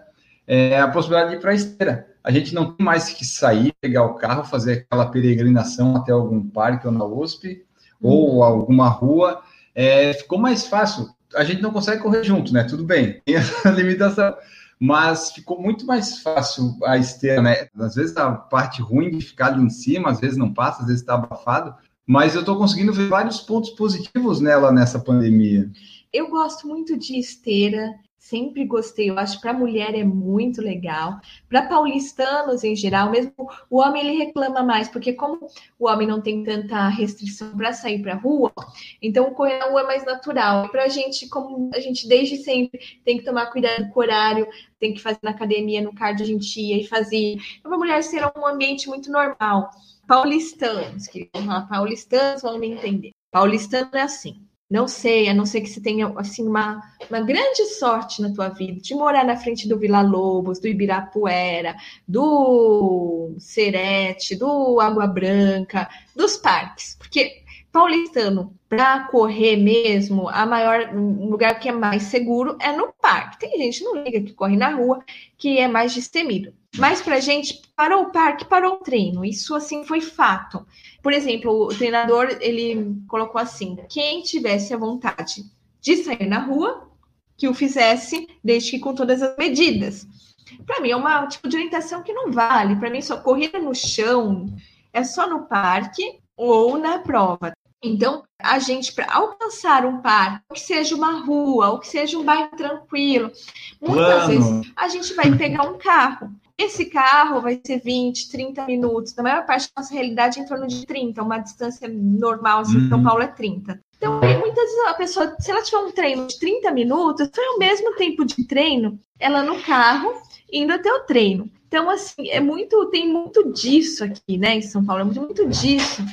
[0.48, 2.08] É a possibilidade de ir para a esteira.
[2.24, 6.42] A gente não tem mais que sair, pegar o carro, fazer aquela peregrinação até algum
[6.50, 7.64] parque ou na USP,
[8.02, 9.40] ou alguma rua.
[9.76, 11.10] É, ficou mais fácil.
[11.36, 12.64] A gente não consegue correr junto, né?
[12.64, 14.34] Tudo bem, tem essa limitação
[14.86, 17.70] mas ficou muito mais fácil a esteira, né?
[17.80, 20.88] Às vezes a parte ruim de ficar ali em cima, às vezes não passa, às
[20.88, 21.74] vezes está abafado,
[22.06, 25.72] mas eu estou conseguindo ver vários pontos positivos nela nessa pandemia.
[26.12, 29.10] Eu gosto muito de esteira, sempre gostei.
[29.10, 31.20] Eu acho que para mulher é muito legal.
[31.50, 33.34] Para paulistanos em geral, mesmo
[33.70, 38.02] o homem ele reclama mais, porque como o homem não tem tanta restrição para sair
[38.02, 38.52] para rua,
[39.02, 40.70] então correr na rua é mais natural.
[40.70, 44.48] Para a gente, como a gente desde sempre tem que tomar cuidado com o horário,
[44.80, 47.36] tem que fazer na academia, no cardio a gente ia e fazia.
[47.62, 49.70] Para a mulher ser um ambiente muito normal.
[50.08, 51.30] Paulistanos, que
[51.70, 53.12] paulistanos vão me entender.
[53.32, 54.48] Paulistano é assim.
[54.74, 58.50] Não sei, a não ser que você tenha assim uma, uma grande sorte na tua
[58.50, 61.76] vida de morar na frente do Vila Lobos, do Ibirapuera,
[62.08, 71.30] do Serete, do Água Branca, dos parques, porque paulistano, para correr mesmo, a maior um
[71.30, 73.42] lugar que é mais seguro é no parque.
[73.42, 75.04] Tem gente que não liga que corre na rua,
[75.38, 76.52] que é mais destemido.
[76.78, 79.24] Mas para gente, parou o parque, parou o treino.
[79.24, 80.66] Isso assim foi fato.
[81.04, 85.44] Por exemplo, o treinador ele colocou assim: quem tivesse a vontade
[85.82, 86.90] de sair na rua,
[87.38, 90.08] que o fizesse, desde que com todas as medidas.
[90.66, 92.78] Para mim é uma tipo de orientação que não vale.
[92.78, 94.56] Para mim, só corrida no chão
[94.94, 97.52] é só no parque ou na prova.
[97.84, 102.18] Então, a gente, para alcançar um parque, ou que seja uma rua, ou que seja
[102.18, 103.30] um bairro tranquilo,
[103.82, 104.28] muitas Plano.
[104.28, 106.32] vezes a gente vai pegar um carro.
[106.58, 109.16] Esse carro vai ser 20, 30 minutos.
[109.16, 112.90] Na maior parte da nossa realidade, em torno de 30, uma distância normal, assim, em
[112.90, 113.04] São Uhum.
[113.04, 113.80] Paulo é 30.
[113.98, 117.58] Então, muitas vezes a pessoa, se ela tiver um treino de 30 minutos, foi o
[117.58, 120.14] mesmo tempo de treino, ela no carro,
[120.52, 121.50] indo até o treino.
[121.68, 125.48] Então, assim, é muito, tem muito disso aqui, né, em São Paulo, é muito, muito
[125.48, 126.04] disso.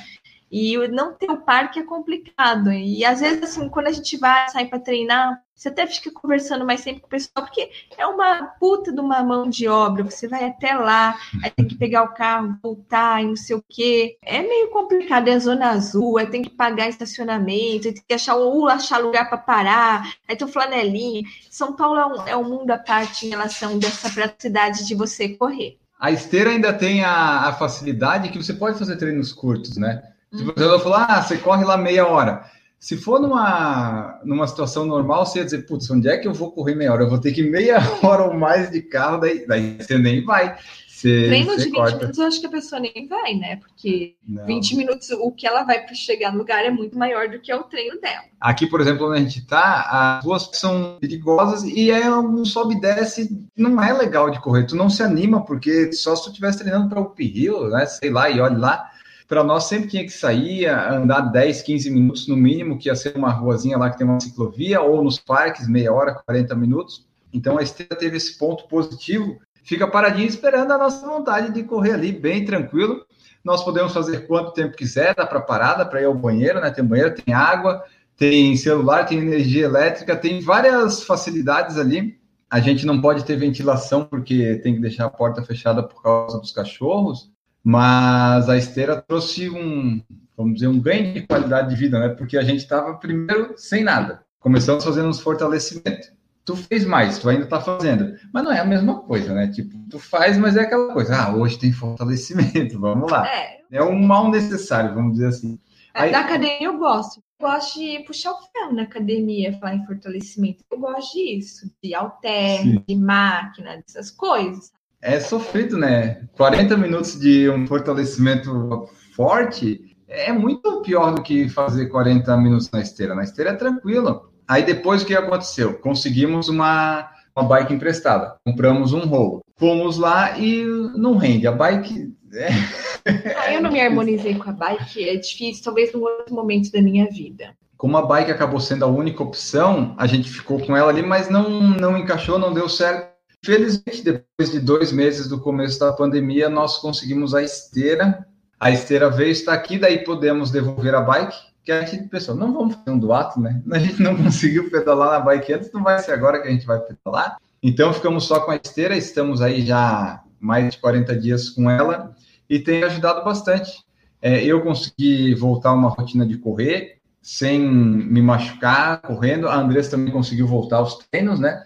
[0.51, 2.73] E não ter o parque é complicado.
[2.73, 6.65] E às vezes, assim, quando a gente vai sair para treinar, você até fica conversando
[6.65, 10.03] mais sempre com o pessoal, porque é uma puta de uma mão de obra.
[10.03, 13.65] Você vai até lá, aí tem que pegar o carro, voltar e não sei o
[13.69, 14.17] quê.
[14.23, 18.37] É meio complicado, é zona azul, aí tem que pagar estacionamento, aí tem que achar,
[18.37, 21.23] ou achar lugar para parar, aí tem o flanelinha.
[21.51, 25.29] São Paulo é um, é um mundo à parte em relação dessa praticidade de você
[25.29, 25.79] correr.
[26.01, 30.03] A esteira ainda tem a, a facilidade que você pode fazer treinos curtos, né?
[30.33, 32.45] Se você falar, ah, você corre lá meia hora.
[32.79, 36.51] Se for numa, numa situação normal, você ia dizer, putz, onde é que eu vou
[36.51, 37.03] correr meia hora?
[37.03, 40.25] Eu vou ter que ir meia hora ou mais de carro, daí, daí você nem
[40.25, 40.57] vai.
[41.01, 41.97] Você, Treino você de 20 corta.
[41.97, 43.57] minutos, eu acho que a pessoa nem vai, né?
[43.57, 44.45] Porque Não.
[44.47, 47.51] 20 minutos, o que ela vai para chegar no lugar é muito maior do que
[47.51, 48.25] é o treino dela.
[48.39, 52.75] Aqui, por exemplo, onde a gente tá, as ruas são perigosas e é um sobe
[52.75, 54.67] e desce, não é legal de correr.
[54.67, 57.87] Tu não se anima, porque só se tu estivesse treinando para o Hill, né?
[57.87, 58.91] Sei lá, e olhe lá.
[59.31, 63.17] Para nós sempre tinha que sair, andar 10, 15 minutos no mínimo, que ia ser
[63.17, 67.07] uma ruazinha lá que tem uma ciclovia, ou nos parques, meia hora, 40 minutos.
[67.33, 71.93] Então a esteira teve esse ponto positivo, fica paradinho esperando a nossa vontade de correr
[71.93, 73.07] ali, bem tranquilo.
[73.45, 76.69] Nós podemos fazer quanto tempo quiser, dá para parar, dá para ir ao banheiro, né?
[76.73, 77.85] Tem banheiro, tem água,
[78.17, 82.19] tem celular, tem energia elétrica, tem várias facilidades ali.
[82.51, 86.41] A gente não pode ter ventilação porque tem que deixar a porta fechada por causa
[86.41, 87.31] dos cachorros,
[87.63, 90.01] mas a esteira trouxe um,
[90.37, 92.09] vamos dizer, um ganho de qualidade de vida, né?
[92.11, 94.23] Porque a gente estava primeiro sem nada.
[94.39, 96.13] Começamos fazendo uns fortalecimentos.
[96.45, 99.49] Tu fez mais, tu ainda está fazendo, mas não é a mesma coisa, né?
[99.49, 101.15] Tipo, tu faz, mas é aquela coisa.
[101.15, 103.29] Ah, hoje tem fortalecimento, vamos lá.
[103.29, 105.59] É, É um mal necessário, vamos dizer assim.
[105.93, 107.23] Aí- da academia eu gosto.
[107.39, 110.65] Eu gosto de puxar o ferro na academia, falar em fortalecimento.
[110.71, 114.73] Eu gosto disso, de halter, de máquina, dessas coisas.
[115.03, 116.23] É sofrido, né?
[116.37, 122.81] 40 minutos de um fortalecimento forte é muito pior do que fazer 40 minutos na
[122.81, 123.15] esteira.
[123.15, 124.31] Na esteira é tranquilo.
[124.47, 125.75] Aí depois o que aconteceu?
[125.75, 128.35] Conseguimos uma, uma bike emprestada.
[128.45, 129.43] Compramos um rolo.
[129.57, 130.65] Fomos lá e
[130.97, 131.47] não rende.
[131.47, 132.13] A bike.
[132.35, 132.49] é-
[133.39, 136.83] Ah, eu não me harmonizei com a bike, é difícil, talvez num outro momento da
[136.83, 137.55] minha vida.
[137.79, 141.31] Como a bike acabou sendo a única opção, a gente ficou com ela ali, mas
[141.31, 143.10] não, não encaixou, não deu certo.
[143.45, 148.27] Felizmente, depois de dois meses do começo da pandemia, nós conseguimos a esteira.
[148.59, 151.37] A esteira veio, está aqui, daí podemos devolver a bike.
[151.65, 153.63] Que a gente pensou, não vamos fazer um duato, né?
[153.71, 156.67] A gente não conseguiu pedalar na bike antes, não vai ser agora que a gente
[156.67, 157.37] vai pedalar.
[157.63, 162.15] Então ficamos só com a esteira, estamos aí já mais de 40 dias com ela
[162.49, 163.85] e tem ajudado bastante.
[164.23, 169.49] É, eu consegui voltar uma rotina de correr sem me machucar correndo.
[169.49, 171.65] A Andressa também conseguiu voltar aos treinos, né?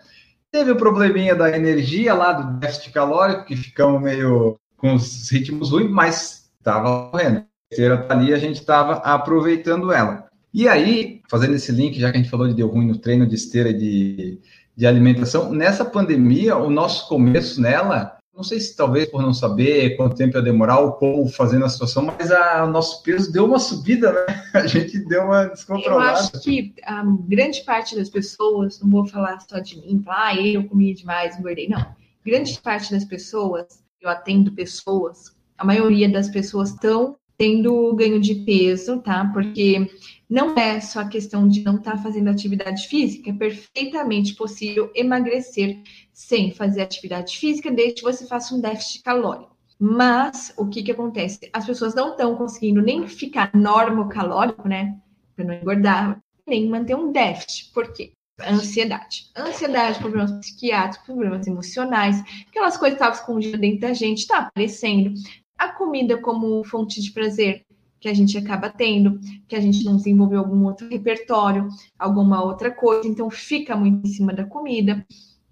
[0.54, 5.72] Teve o probleminha da energia lá, do déficit calórico, que ficamos meio com os ritmos
[5.72, 7.44] ruins, mas estava correndo.
[7.72, 10.28] A tá ali, a gente estava aproveitando ela.
[10.52, 13.26] E aí, fazendo esse link, já que a gente falou de deu ruim no treino
[13.26, 14.38] de esteira e de,
[14.76, 19.96] de alimentação, nessa pandemia, o nosso começo nela, não sei se talvez por não saber
[19.96, 23.44] quanto tempo ia demorar ou como fazer na situação, mas a- o nosso peso deu
[23.44, 24.26] uma subida, né?
[24.54, 26.18] A gente deu uma Eu descontrolada.
[26.18, 30.64] acho que a grande parte das pessoas, não vou falar só de mim, ah, eu
[30.68, 31.84] comi demais, engordei, não.
[32.24, 38.34] Grande parte das pessoas, eu atendo pessoas, a maioria das pessoas estão tendo ganho de
[38.36, 39.24] peso, tá?
[39.32, 39.90] Porque
[40.30, 45.78] não é só a questão de não estar fazendo atividade física, é perfeitamente possível emagrecer
[46.14, 49.54] sem fazer atividade física, desde que você faça um déficit calórico.
[49.78, 51.50] Mas o que que acontece?
[51.52, 54.96] As pessoas não estão conseguindo nem ficar normocalórico, né?
[55.34, 57.72] Para não engordar, nem manter um déficit.
[57.72, 58.12] Por quê?
[58.40, 59.30] Ansiedade.
[59.36, 65.12] Ansiedade, problemas psiquiátricos, problemas emocionais, aquelas coisas que estavam escondidas dentro da gente, está aparecendo.
[65.58, 67.64] A comida como fonte de prazer,
[68.00, 72.70] que a gente acaba tendo, que a gente não desenvolveu algum outro repertório, alguma outra
[72.70, 75.04] coisa, então fica muito em cima da comida.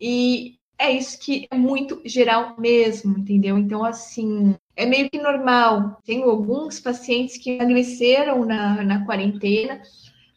[0.05, 3.57] E é isso que é muito geral mesmo, entendeu?
[3.57, 6.01] Então, assim, é meio que normal.
[6.05, 9.81] Tenho alguns pacientes que emagreceram na, na quarentena,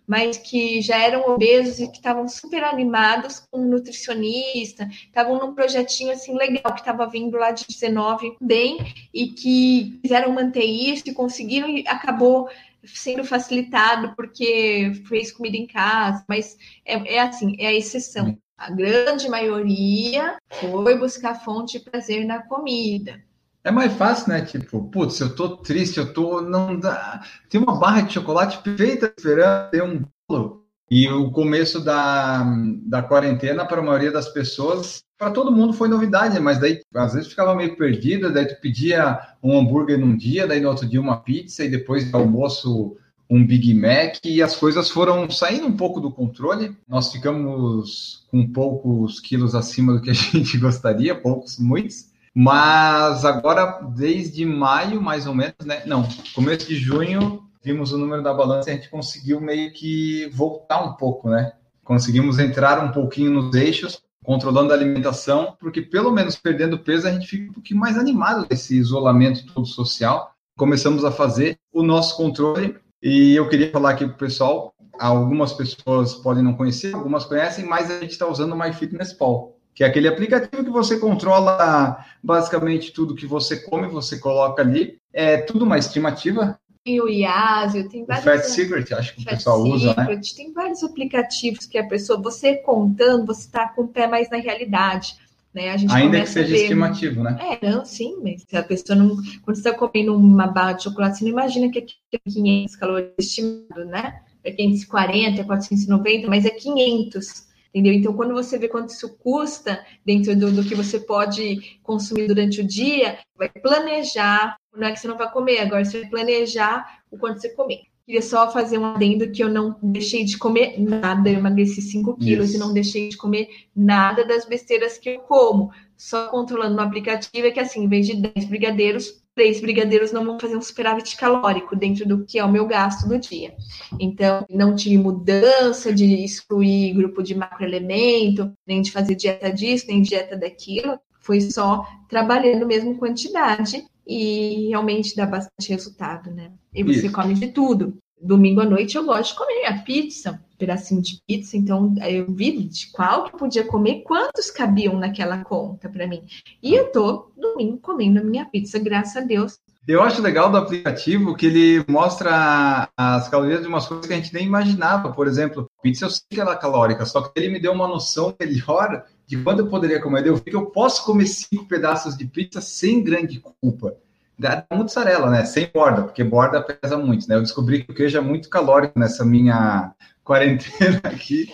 [0.05, 5.55] mas que já eram obesos e que estavam super animados com um nutricionista, estavam num
[5.55, 8.77] projetinho assim legal que estava vindo lá de 19 bem
[9.11, 12.47] e que quiseram manter isso e conseguiram e acabou
[12.83, 18.37] sendo facilitado porque fez comida em casa, mas é, é assim, é a exceção.
[18.57, 23.21] A grande maioria foi buscar fonte de prazer na comida.
[23.63, 24.41] É mais fácil, né?
[24.45, 26.41] Tipo, putz, eu tô triste, eu tô.
[26.41, 27.21] Não dá.
[27.49, 30.65] Tem uma barra de chocolate perfeita esperando ter um bolo.
[30.89, 32.45] E o começo da,
[32.85, 37.13] da quarentena, para a maioria das pessoas, para todo mundo foi novidade, mas daí às
[37.13, 41.01] vezes ficava meio perdida, daí tu pedia um hambúrguer num dia, daí no outro dia
[41.01, 42.95] uma pizza, e depois do almoço
[43.29, 46.75] um Big Mac, e as coisas foram saindo um pouco do controle.
[46.87, 52.13] Nós ficamos com poucos quilos acima do que a gente gostaria, poucos, muitos.
[52.33, 55.83] Mas agora, desde maio, mais ou menos, né?
[55.85, 60.29] Não, começo de junho, vimos o número da balança e a gente conseguiu meio que
[60.33, 61.53] voltar um pouco, né?
[61.83, 67.11] Conseguimos entrar um pouquinho nos eixos, controlando a alimentação, porque pelo menos perdendo peso a
[67.11, 70.33] gente fica um pouquinho mais animado desse isolamento todo social.
[70.57, 75.53] Começamos a fazer o nosso controle e eu queria falar aqui para o pessoal, algumas
[75.53, 79.87] pessoas podem não conhecer, algumas conhecem, mas a gente está usando o MyFitnessPal que é
[79.87, 84.97] aquele aplicativo que você controla basicamente tudo que você come, você coloca ali.
[85.11, 86.57] É tudo uma estimativa.
[86.85, 88.25] Tem o Iasio, tem vários.
[88.25, 90.21] O Fat Secret, acho que Fat o pessoal Secret, usa, né?
[90.35, 94.37] Tem vários aplicativos que a pessoa, você contando, você está com o pé mais na
[94.37, 95.17] realidade.
[95.55, 95.71] Né?
[95.71, 97.37] A gente Ainda que seja ver, estimativo, né?
[97.39, 99.15] É, não, sim, mas se a pessoa não.
[99.41, 103.13] Quando você está comendo uma barra de chocolate, você não imagina que é 500 calorias
[103.17, 104.21] estimado, né?
[104.43, 107.93] É 540, 490, mas é 500 entendeu?
[107.93, 112.61] Então, quando você vê quanto isso custa dentro do, do, que você pode consumir durante
[112.61, 117.01] o dia, vai planejar, não é que você não vai comer, agora você vai planejar
[117.11, 117.81] o quanto você comer.
[118.05, 122.17] Queria só fazer um adendo que eu não deixei de comer nada, eu emagreci 5
[122.17, 125.71] quilos e não deixei de comer nada das besteiras que eu como.
[125.97, 130.23] Só controlando no aplicativo é que assim, em vez de 10 brigadeiros, três brigadeiros não
[130.23, 133.55] vão fazer um superávit calórico dentro do que é o meu gasto do dia.
[133.99, 140.03] Então, não tive mudança de excluir grupo de macroelemento, nem de fazer dieta disso, nem
[140.03, 140.99] dieta daquilo.
[141.21, 146.51] Foi só trabalhando mesmo quantidade e realmente dá bastante resultado, né?
[146.73, 147.11] E você Isso.
[147.11, 147.97] come de tudo.
[148.21, 152.31] Domingo à noite eu gosto de comer a pizza, um pedacinho de pizza, então eu
[152.31, 156.23] vi de qual que podia comer, quantos cabiam naquela conta para mim.
[156.63, 159.59] E eu tô domingo comendo a minha pizza, graças a Deus.
[159.87, 164.15] Eu acho legal do aplicativo que ele mostra as calorias de umas coisas que a
[164.15, 165.11] gente nem imaginava.
[165.11, 167.87] Por exemplo, pizza eu sei que ela é calórica, só que ele me deu uma
[167.87, 170.25] noção melhor de quando eu poderia comer.
[170.25, 173.95] Eu vi que eu posso comer cinco pedaços de pizza sem grande culpa
[174.37, 175.45] da mussarela, né?
[175.45, 177.35] Sem borda, porque borda pesa muito, né?
[177.35, 181.49] Eu descobri que o queijo é muito calórico nessa minha quarentena aqui.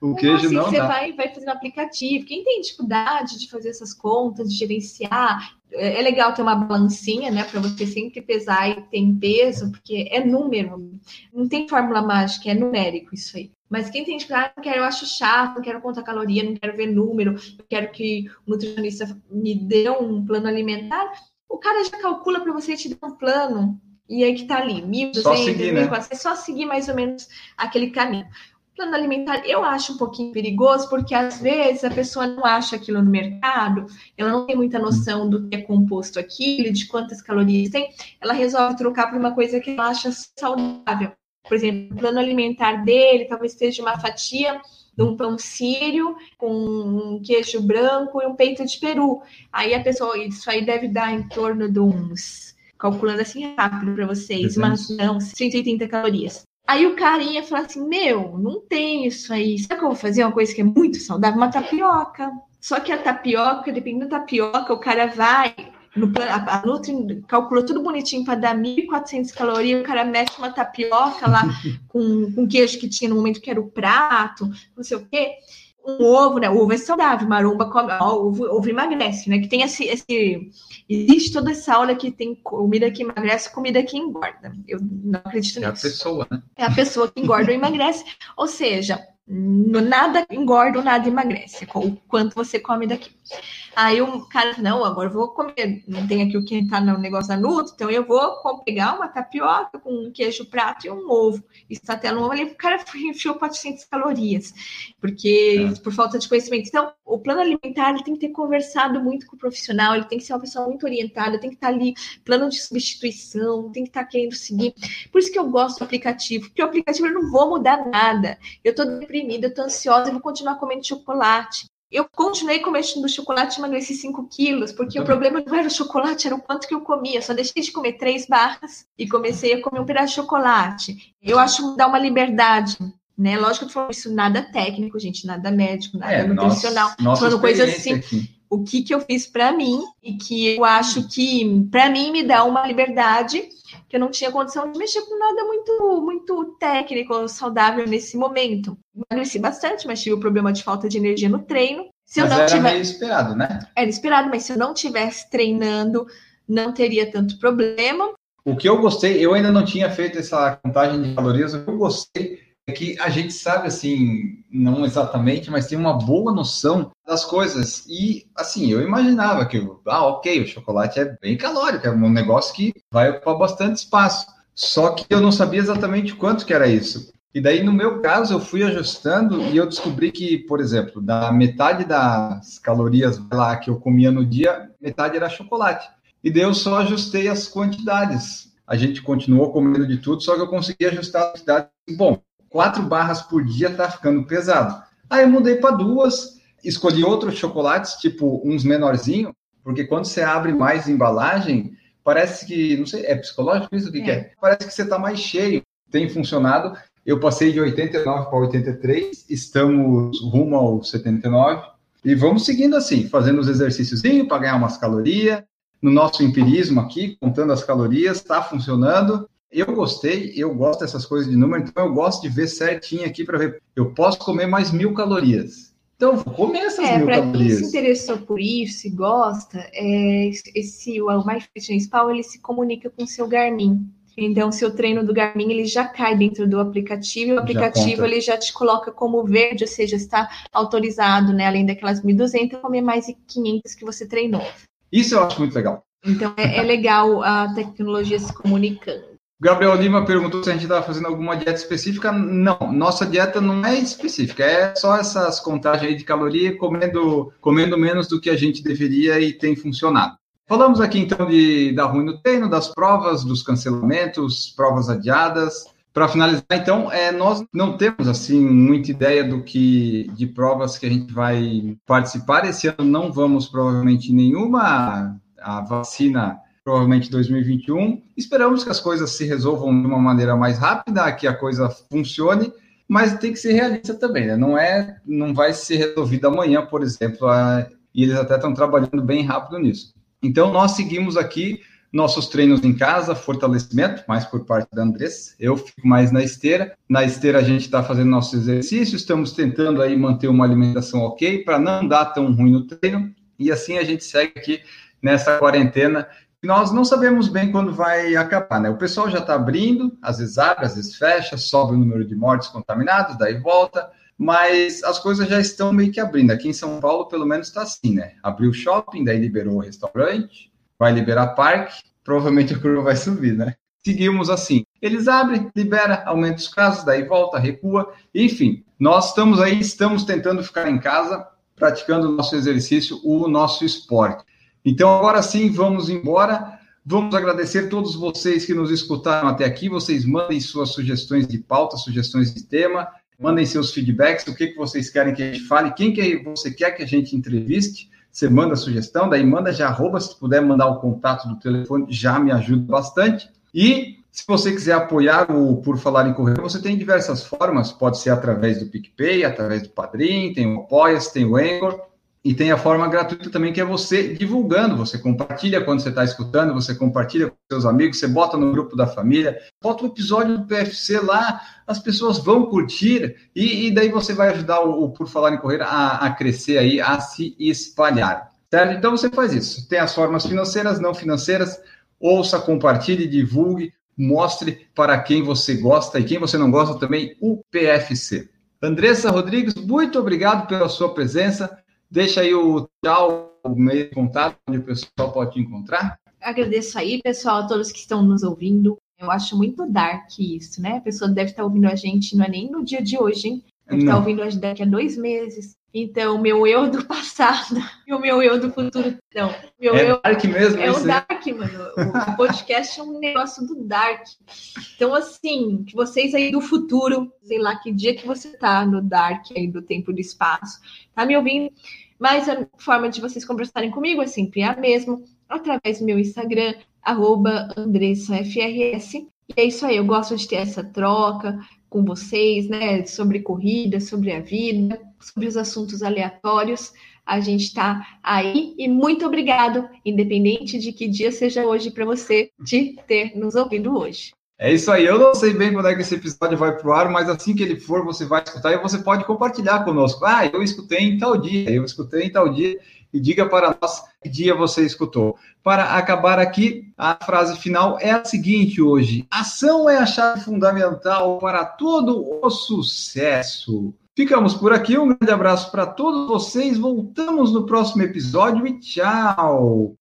[0.00, 0.86] O queijo assim, não você dá.
[0.86, 2.26] vai, vai fazendo aplicativo.
[2.26, 7.30] Quem tem dificuldade de fazer essas contas, de gerenciar, é, é legal ter uma balancinha,
[7.30, 7.44] né?
[7.44, 10.98] Para você sempre pesar e ter peso, porque é número.
[11.32, 13.50] Não tem fórmula mágica, é numérico isso aí.
[13.74, 16.76] Mas quem tem dificuldade, não quero, eu acho chato, não quero contar caloria, não quero
[16.76, 21.10] ver número, eu quero que o nutricionista me dê um plano alimentar
[21.54, 23.80] o cara já calcula para você te dar um plano.
[24.08, 26.06] E aí que tá ali, 1.200, só seguir, 1.400, né?
[26.10, 28.26] é só seguir mais ou menos aquele caminho.
[28.72, 32.74] O plano alimentar eu acho um pouquinho perigoso, porque às vezes a pessoa não acha
[32.74, 37.22] aquilo no mercado, ela não tem muita noção do que é composto aquilo, de quantas
[37.22, 41.12] calorias tem, ela resolve trocar por uma coisa que ela acha saudável.
[41.46, 44.60] Por exemplo, o plano alimentar dele talvez seja uma fatia
[44.96, 49.20] de um pão sírio com um queijo branco e um peito de peru.
[49.52, 54.06] Aí a pessoa, isso aí deve dar em torno de uns, calculando assim rápido para
[54.06, 56.44] vocês, mas não, 180 calorias.
[56.66, 59.58] Aí o carinha fala assim: Meu, não tem isso aí.
[59.58, 60.24] Sabe o que eu vou fazer?
[60.24, 61.36] Uma coisa que é muito saudável?
[61.36, 62.32] Uma tapioca.
[62.58, 65.54] Só que a tapioca, dependendo da tapioca, o cara vai
[65.96, 70.50] no, a, a Nutri calculou tudo bonitinho para dar 1.400 calorias, o cara mete uma
[70.50, 71.42] tapioca lá
[71.88, 75.34] com, com queijo que tinha no momento que era o prato, não sei o quê.
[75.86, 76.48] Um ovo, né?
[76.48, 79.38] O ovo é saudável, maromba come, ó, ovo, ovo emagrece, né?
[79.38, 80.50] Que tem esse, esse.
[80.88, 84.56] Existe toda essa aula que tem comida que emagrece, comida que engorda.
[84.66, 85.66] Eu não acredito nisso.
[85.66, 86.42] É a pessoa, né?
[86.56, 88.02] É a pessoa que engorda ou emagrece.
[88.34, 93.10] Ou seja, nada engorda ou nada emagrece, o quanto você come daqui.
[93.74, 97.28] Aí o cara, não, agora vou comer, não tem aqui o que tá no negócio
[97.28, 101.42] da Nuto, então eu vou pegar uma tapioca com um queijo prato e um ovo.
[101.68, 104.52] Está até no ovo, o cara enfiou 400 calorias,
[105.00, 105.80] porque é.
[105.80, 106.68] por falta de conhecimento.
[106.68, 110.18] Então, o plano alimentar ele tem que ter conversado muito com o profissional, ele tem
[110.18, 111.94] que ser uma pessoa muito orientada, tem que estar ali,
[112.24, 114.74] plano de substituição, tem que estar querendo seguir.
[115.10, 118.38] Por isso que eu gosto do aplicativo, porque o aplicativo eu não vou mudar nada.
[118.62, 118.84] Eu tô
[119.14, 121.66] deprimida, eu tô ansiosa, eu vou continuar comendo chocolate.
[121.90, 126.34] Eu continuei comendo chocolate, emagreci 5 quilos, porque o problema não era o chocolate, era
[126.34, 127.18] o quanto que eu comia.
[127.18, 131.14] Eu só deixei de comer três barras e comecei a comer um pedaço de chocolate.
[131.22, 132.76] Eu acho dar uma liberdade
[133.16, 133.38] né?
[133.38, 136.90] Lógico que foi isso nada técnico, gente, nada médico, nada é, nutricional.
[136.98, 137.94] Nossa, falando coisas assim.
[137.94, 138.28] Aqui.
[138.50, 142.24] O que, que eu fiz para mim e que eu acho que para mim me
[142.24, 143.48] dá uma liberdade
[143.94, 148.76] que eu não tinha condição de mexer com nada muito muito técnico, saudável nesse momento.
[149.08, 151.86] Emagreci bastante, mas tive o problema de falta de energia no treino.
[152.04, 152.70] Se mas eu não era tiver...
[152.70, 153.60] meio esperado, né?
[153.76, 156.08] Era esperado, mas se eu não tivesse treinando,
[156.48, 158.12] não teria tanto problema.
[158.44, 161.70] O que eu gostei, eu ainda não tinha feito essa contagem de calorias, o que
[161.70, 162.40] eu gostei
[162.72, 167.84] que a gente sabe, assim, não exatamente, mas tem uma boa noção das coisas.
[167.86, 172.54] E, assim, eu imaginava que, ah, ok, o chocolate é bem calórico, é um negócio
[172.54, 174.26] que vai ocupar bastante espaço.
[174.54, 177.12] Só que eu não sabia exatamente quanto que era isso.
[177.34, 181.32] E daí, no meu caso, eu fui ajustando e eu descobri que, por exemplo, da
[181.32, 185.88] metade das calorias lá que eu comia no dia, metade era chocolate.
[186.22, 188.52] E daí eu só ajustei as quantidades.
[188.64, 191.68] A gente continuou comendo de tudo, só que eu consegui ajustar a quantidade.
[191.98, 192.22] Bom,
[192.54, 194.80] quatro barras por dia tá ficando pesado.
[195.10, 199.32] Aí eu mudei para duas, escolhi outros chocolates, tipo uns menorzinhos,
[199.64, 201.72] porque quando você abre mais embalagem,
[202.04, 203.88] parece que, não sei, é psicológico isso?
[203.88, 204.04] O que é.
[204.04, 204.30] que é?
[204.40, 205.62] Parece que você está mais cheio.
[205.90, 206.78] Tem funcionado.
[207.04, 211.60] Eu passei de 89 para 83, estamos rumo ao 79.
[212.04, 215.42] E vamos seguindo assim, fazendo os exercícios para ganhar umas calorias.
[215.82, 221.30] No nosso empirismo aqui, contando as calorias, está funcionando eu gostei, eu gosto dessas coisas
[221.30, 223.62] de número, então eu gosto de ver certinho aqui para ver.
[223.76, 225.72] Eu posso comer mais mil calorias.
[225.96, 227.60] Então, vou comer essas é, mil calorias.
[227.60, 232.90] Quem se interessou por isso e gosta, é, esse, o MyFitness Pal, ele se comunica
[232.90, 233.88] com o seu Garmin.
[234.16, 238.06] Então, seu treino do Garmin, ele já cai dentro do aplicativo, e o aplicativo já
[238.06, 242.80] ele já te coloca como verde, ou seja, está autorizado, né, além daquelas 1.200, comer
[242.80, 244.44] mais de 500 que você treinou.
[244.92, 245.84] Isso eu acho muito legal.
[246.04, 249.13] Então, é, é legal a tecnologia se comunicando.
[249.40, 252.12] Gabriel Lima perguntou se a gente estava fazendo alguma dieta específica.
[252.12, 257.76] Não, nossa dieta não é específica, é só essas contagens aí de caloria, comendo, comendo
[257.76, 260.16] menos do que a gente deveria e tem funcionado.
[260.46, 265.64] Falamos aqui então de dar ruim no treino, das provas, dos cancelamentos, provas adiadas.
[265.92, 270.86] Para finalizar, então, é, nós não temos assim muita ideia do que de provas que
[270.86, 272.44] a gente vai participar.
[272.44, 275.16] Esse ano não vamos provavelmente nenhuma.
[275.40, 278.02] A vacina provavelmente 2021.
[278.16, 282.50] Esperamos que as coisas se resolvam de uma maneira mais rápida, que a coisa funcione,
[282.88, 284.36] mas tem que ser realista também, né?
[284.36, 289.02] Não é, não vai ser resolvido amanhã, por exemplo, a, e eles até estão trabalhando
[289.02, 289.92] bem rápido nisso.
[290.22, 291.60] Então nós seguimos aqui
[291.92, 295.34] nossos treinos em casa, fortalecimento, mais por parte da Andressa.
[295.38, 296.76] Eu fico mais na esteira.
[296.88, 301.44] Na esteira a gente está fazendo nossos exercícios, estamos tentando aí manter uma alimentação ok
[301.44, 303.14] para não dar tão ruim no treino.
[303.38, 304.60] E assim a gente segue aqui
[305.00, 306.08] nessa quarentena
[306.44, 308.68] nós não sabemos bem quando vai acabar, né?
[308.68, 312.14] O pessoal já está abrindo, às vezes abre, às vezes fecha, sobe o número de
[312.14, 316.30] mortes contaminados, daí volta, mas as coisas já estão meio que abrindo.
[316.30, 318.12] Aqui em São Paulo, pelo menos, está assim, né?
[318.22, 323.34] Abriu o shopping, daí liberou o restaurante, vai liberar parque, provavelmente a curva vai subir,
[323.34, 323.54] né?
[323.84, 324.64] Seguimos assim.
[324.80, 328.64] Eles abrem, libera, aumenta os casos, daí volta, recua, enfim.
[328.78, 334.24] Nós estamos aí, estamos tentando ficar em casa, praticando o nosso exercício, o nosso esporte.
[334.64, 336.58] Então, agora sim, vamos embora.
[336.86, 339.68] Vamos agradecer todos vocês que nos escutaram até aqui.
[339.68, 342.88] Vocês mandem suas sugestões de pauta, sugestões de tema,
[343.18, 346.50] mandem seus feedbacks, o que, que vocês querem que a gente fale, quem que você
[346.50, 347.90] quer que a gente entreviste.
[348.10, 351.86] Você manda a sugestão, daí manda já arroba, se puder mandar o contato do telefone,
[351.88, 353.28] já me ajuda bastante.
[353.52, 357.98] E se você quiser apoiar o Por Falar em Correr, você tem diversas formas, pode
[357.98, 361.80] ser através do PicPay, através do Padrim, tem o Apoias, tem o Anchor.
[362.24, 364.78] E tem a forma gratuita também, que é você divulgando.
[364.78, 368.74] Você compartilha quando você está escutando, você compartilha com seus amigos, você bota no grupo
[368.74, 373.74] da família, bota o um episódio do PFC lá, as pessoas vão curtir, e, e
[373.74, 376.98] daí você vai ajudar o, o Por Falar em Correr a, a crescer aí, a
[376.98, 378.32] se espalhar.
[378.50, 378.72] Certo?
[378.72, 379.68] Então você faz isso.
[379.68, 381.60] Tem as formas financeiras, não financeiras.
[382.00, 387.42] Ouça, compartilhe, divulgue, mostre para quem você gosta e quem você não gosta também o
[387.50, 388.30] PFC.
[388.62, 391.58] Andressa Rodrigues, muito obrigado pela sua presença.
[391.94, 395.96] Deixa aí o tchau, o meio de contato, onde o pessoal pode te encontrar.
[396.20, 398.76] Agradeço aí, pessoal, a todos que estão nos ouvindo.
[398.98, 400.78] Eu acho muito dark isso, né?
[400.78, 403.44] A pessoa deve estar ouvindo a gente, não é nem no dia de hoje, hein?
[403.68, 405.54] Deve estar ouvindo a gente daqui a dois meses.
[405.72, 408.96] Então, meu eu do passado e o meu eu do futuro.
[409.14, 410.00] Não, meu é eu.
[410.02, 411.68] Dark mesmo, é o Dark, mano.
[412.12, 414.04] O podcast é um negócio do Dark.
[414.74, 418.82] Então, assim, que vocês aí do futuro, sei lá que dia que você tá no
[418.82, 420.60] Dark aí do tempo e do espaço,
[420.94, 421.52] tá me ouvindo?
[422.04, 426.52] Mas a forma de vocês conversarem comigo é sempre a mesma, através do meu Instagram,
[426.82, 428.96] arroba AndressaFRS.
[428.96, 431.40] E é isso aí, eu gosto de ter essa troca
[431.70, 432.84] com vocês, né?
[432.84, 436.74] Sobre corrida, sobre a vida, sobre os assuntos aleatórios.
[437.06, 442.30] A gente está aí e muito obrigado, independente de que dia seja hoje para você,
[442.38, 444.12] de ter nos ouvido hoje.
[444.44, 446.90] É isso aí, eu não sei bem quando é que esse episódio vai pro ar,
[446.90, 450.04] mas assim que ele for, você vai escutar e você pode compartilhar conosco.
[450.04, 452.60] Ah, eu escutei em tal dia, eu escutei em tal dia,
[452.92, 455.16] e diga para nós que dia você escutou.
[455.42, 461.16] Para acabar aqui, a frase final é a seguinte hoje: ação é a chave fundamental
[461.16, 463.72] para todo o sucesso.
[463.96, 466.58] Ficamos por aqui, um grande abraço para todos vocês.
[466.58, 469.74] Voltamos no próximo episódio e tchau!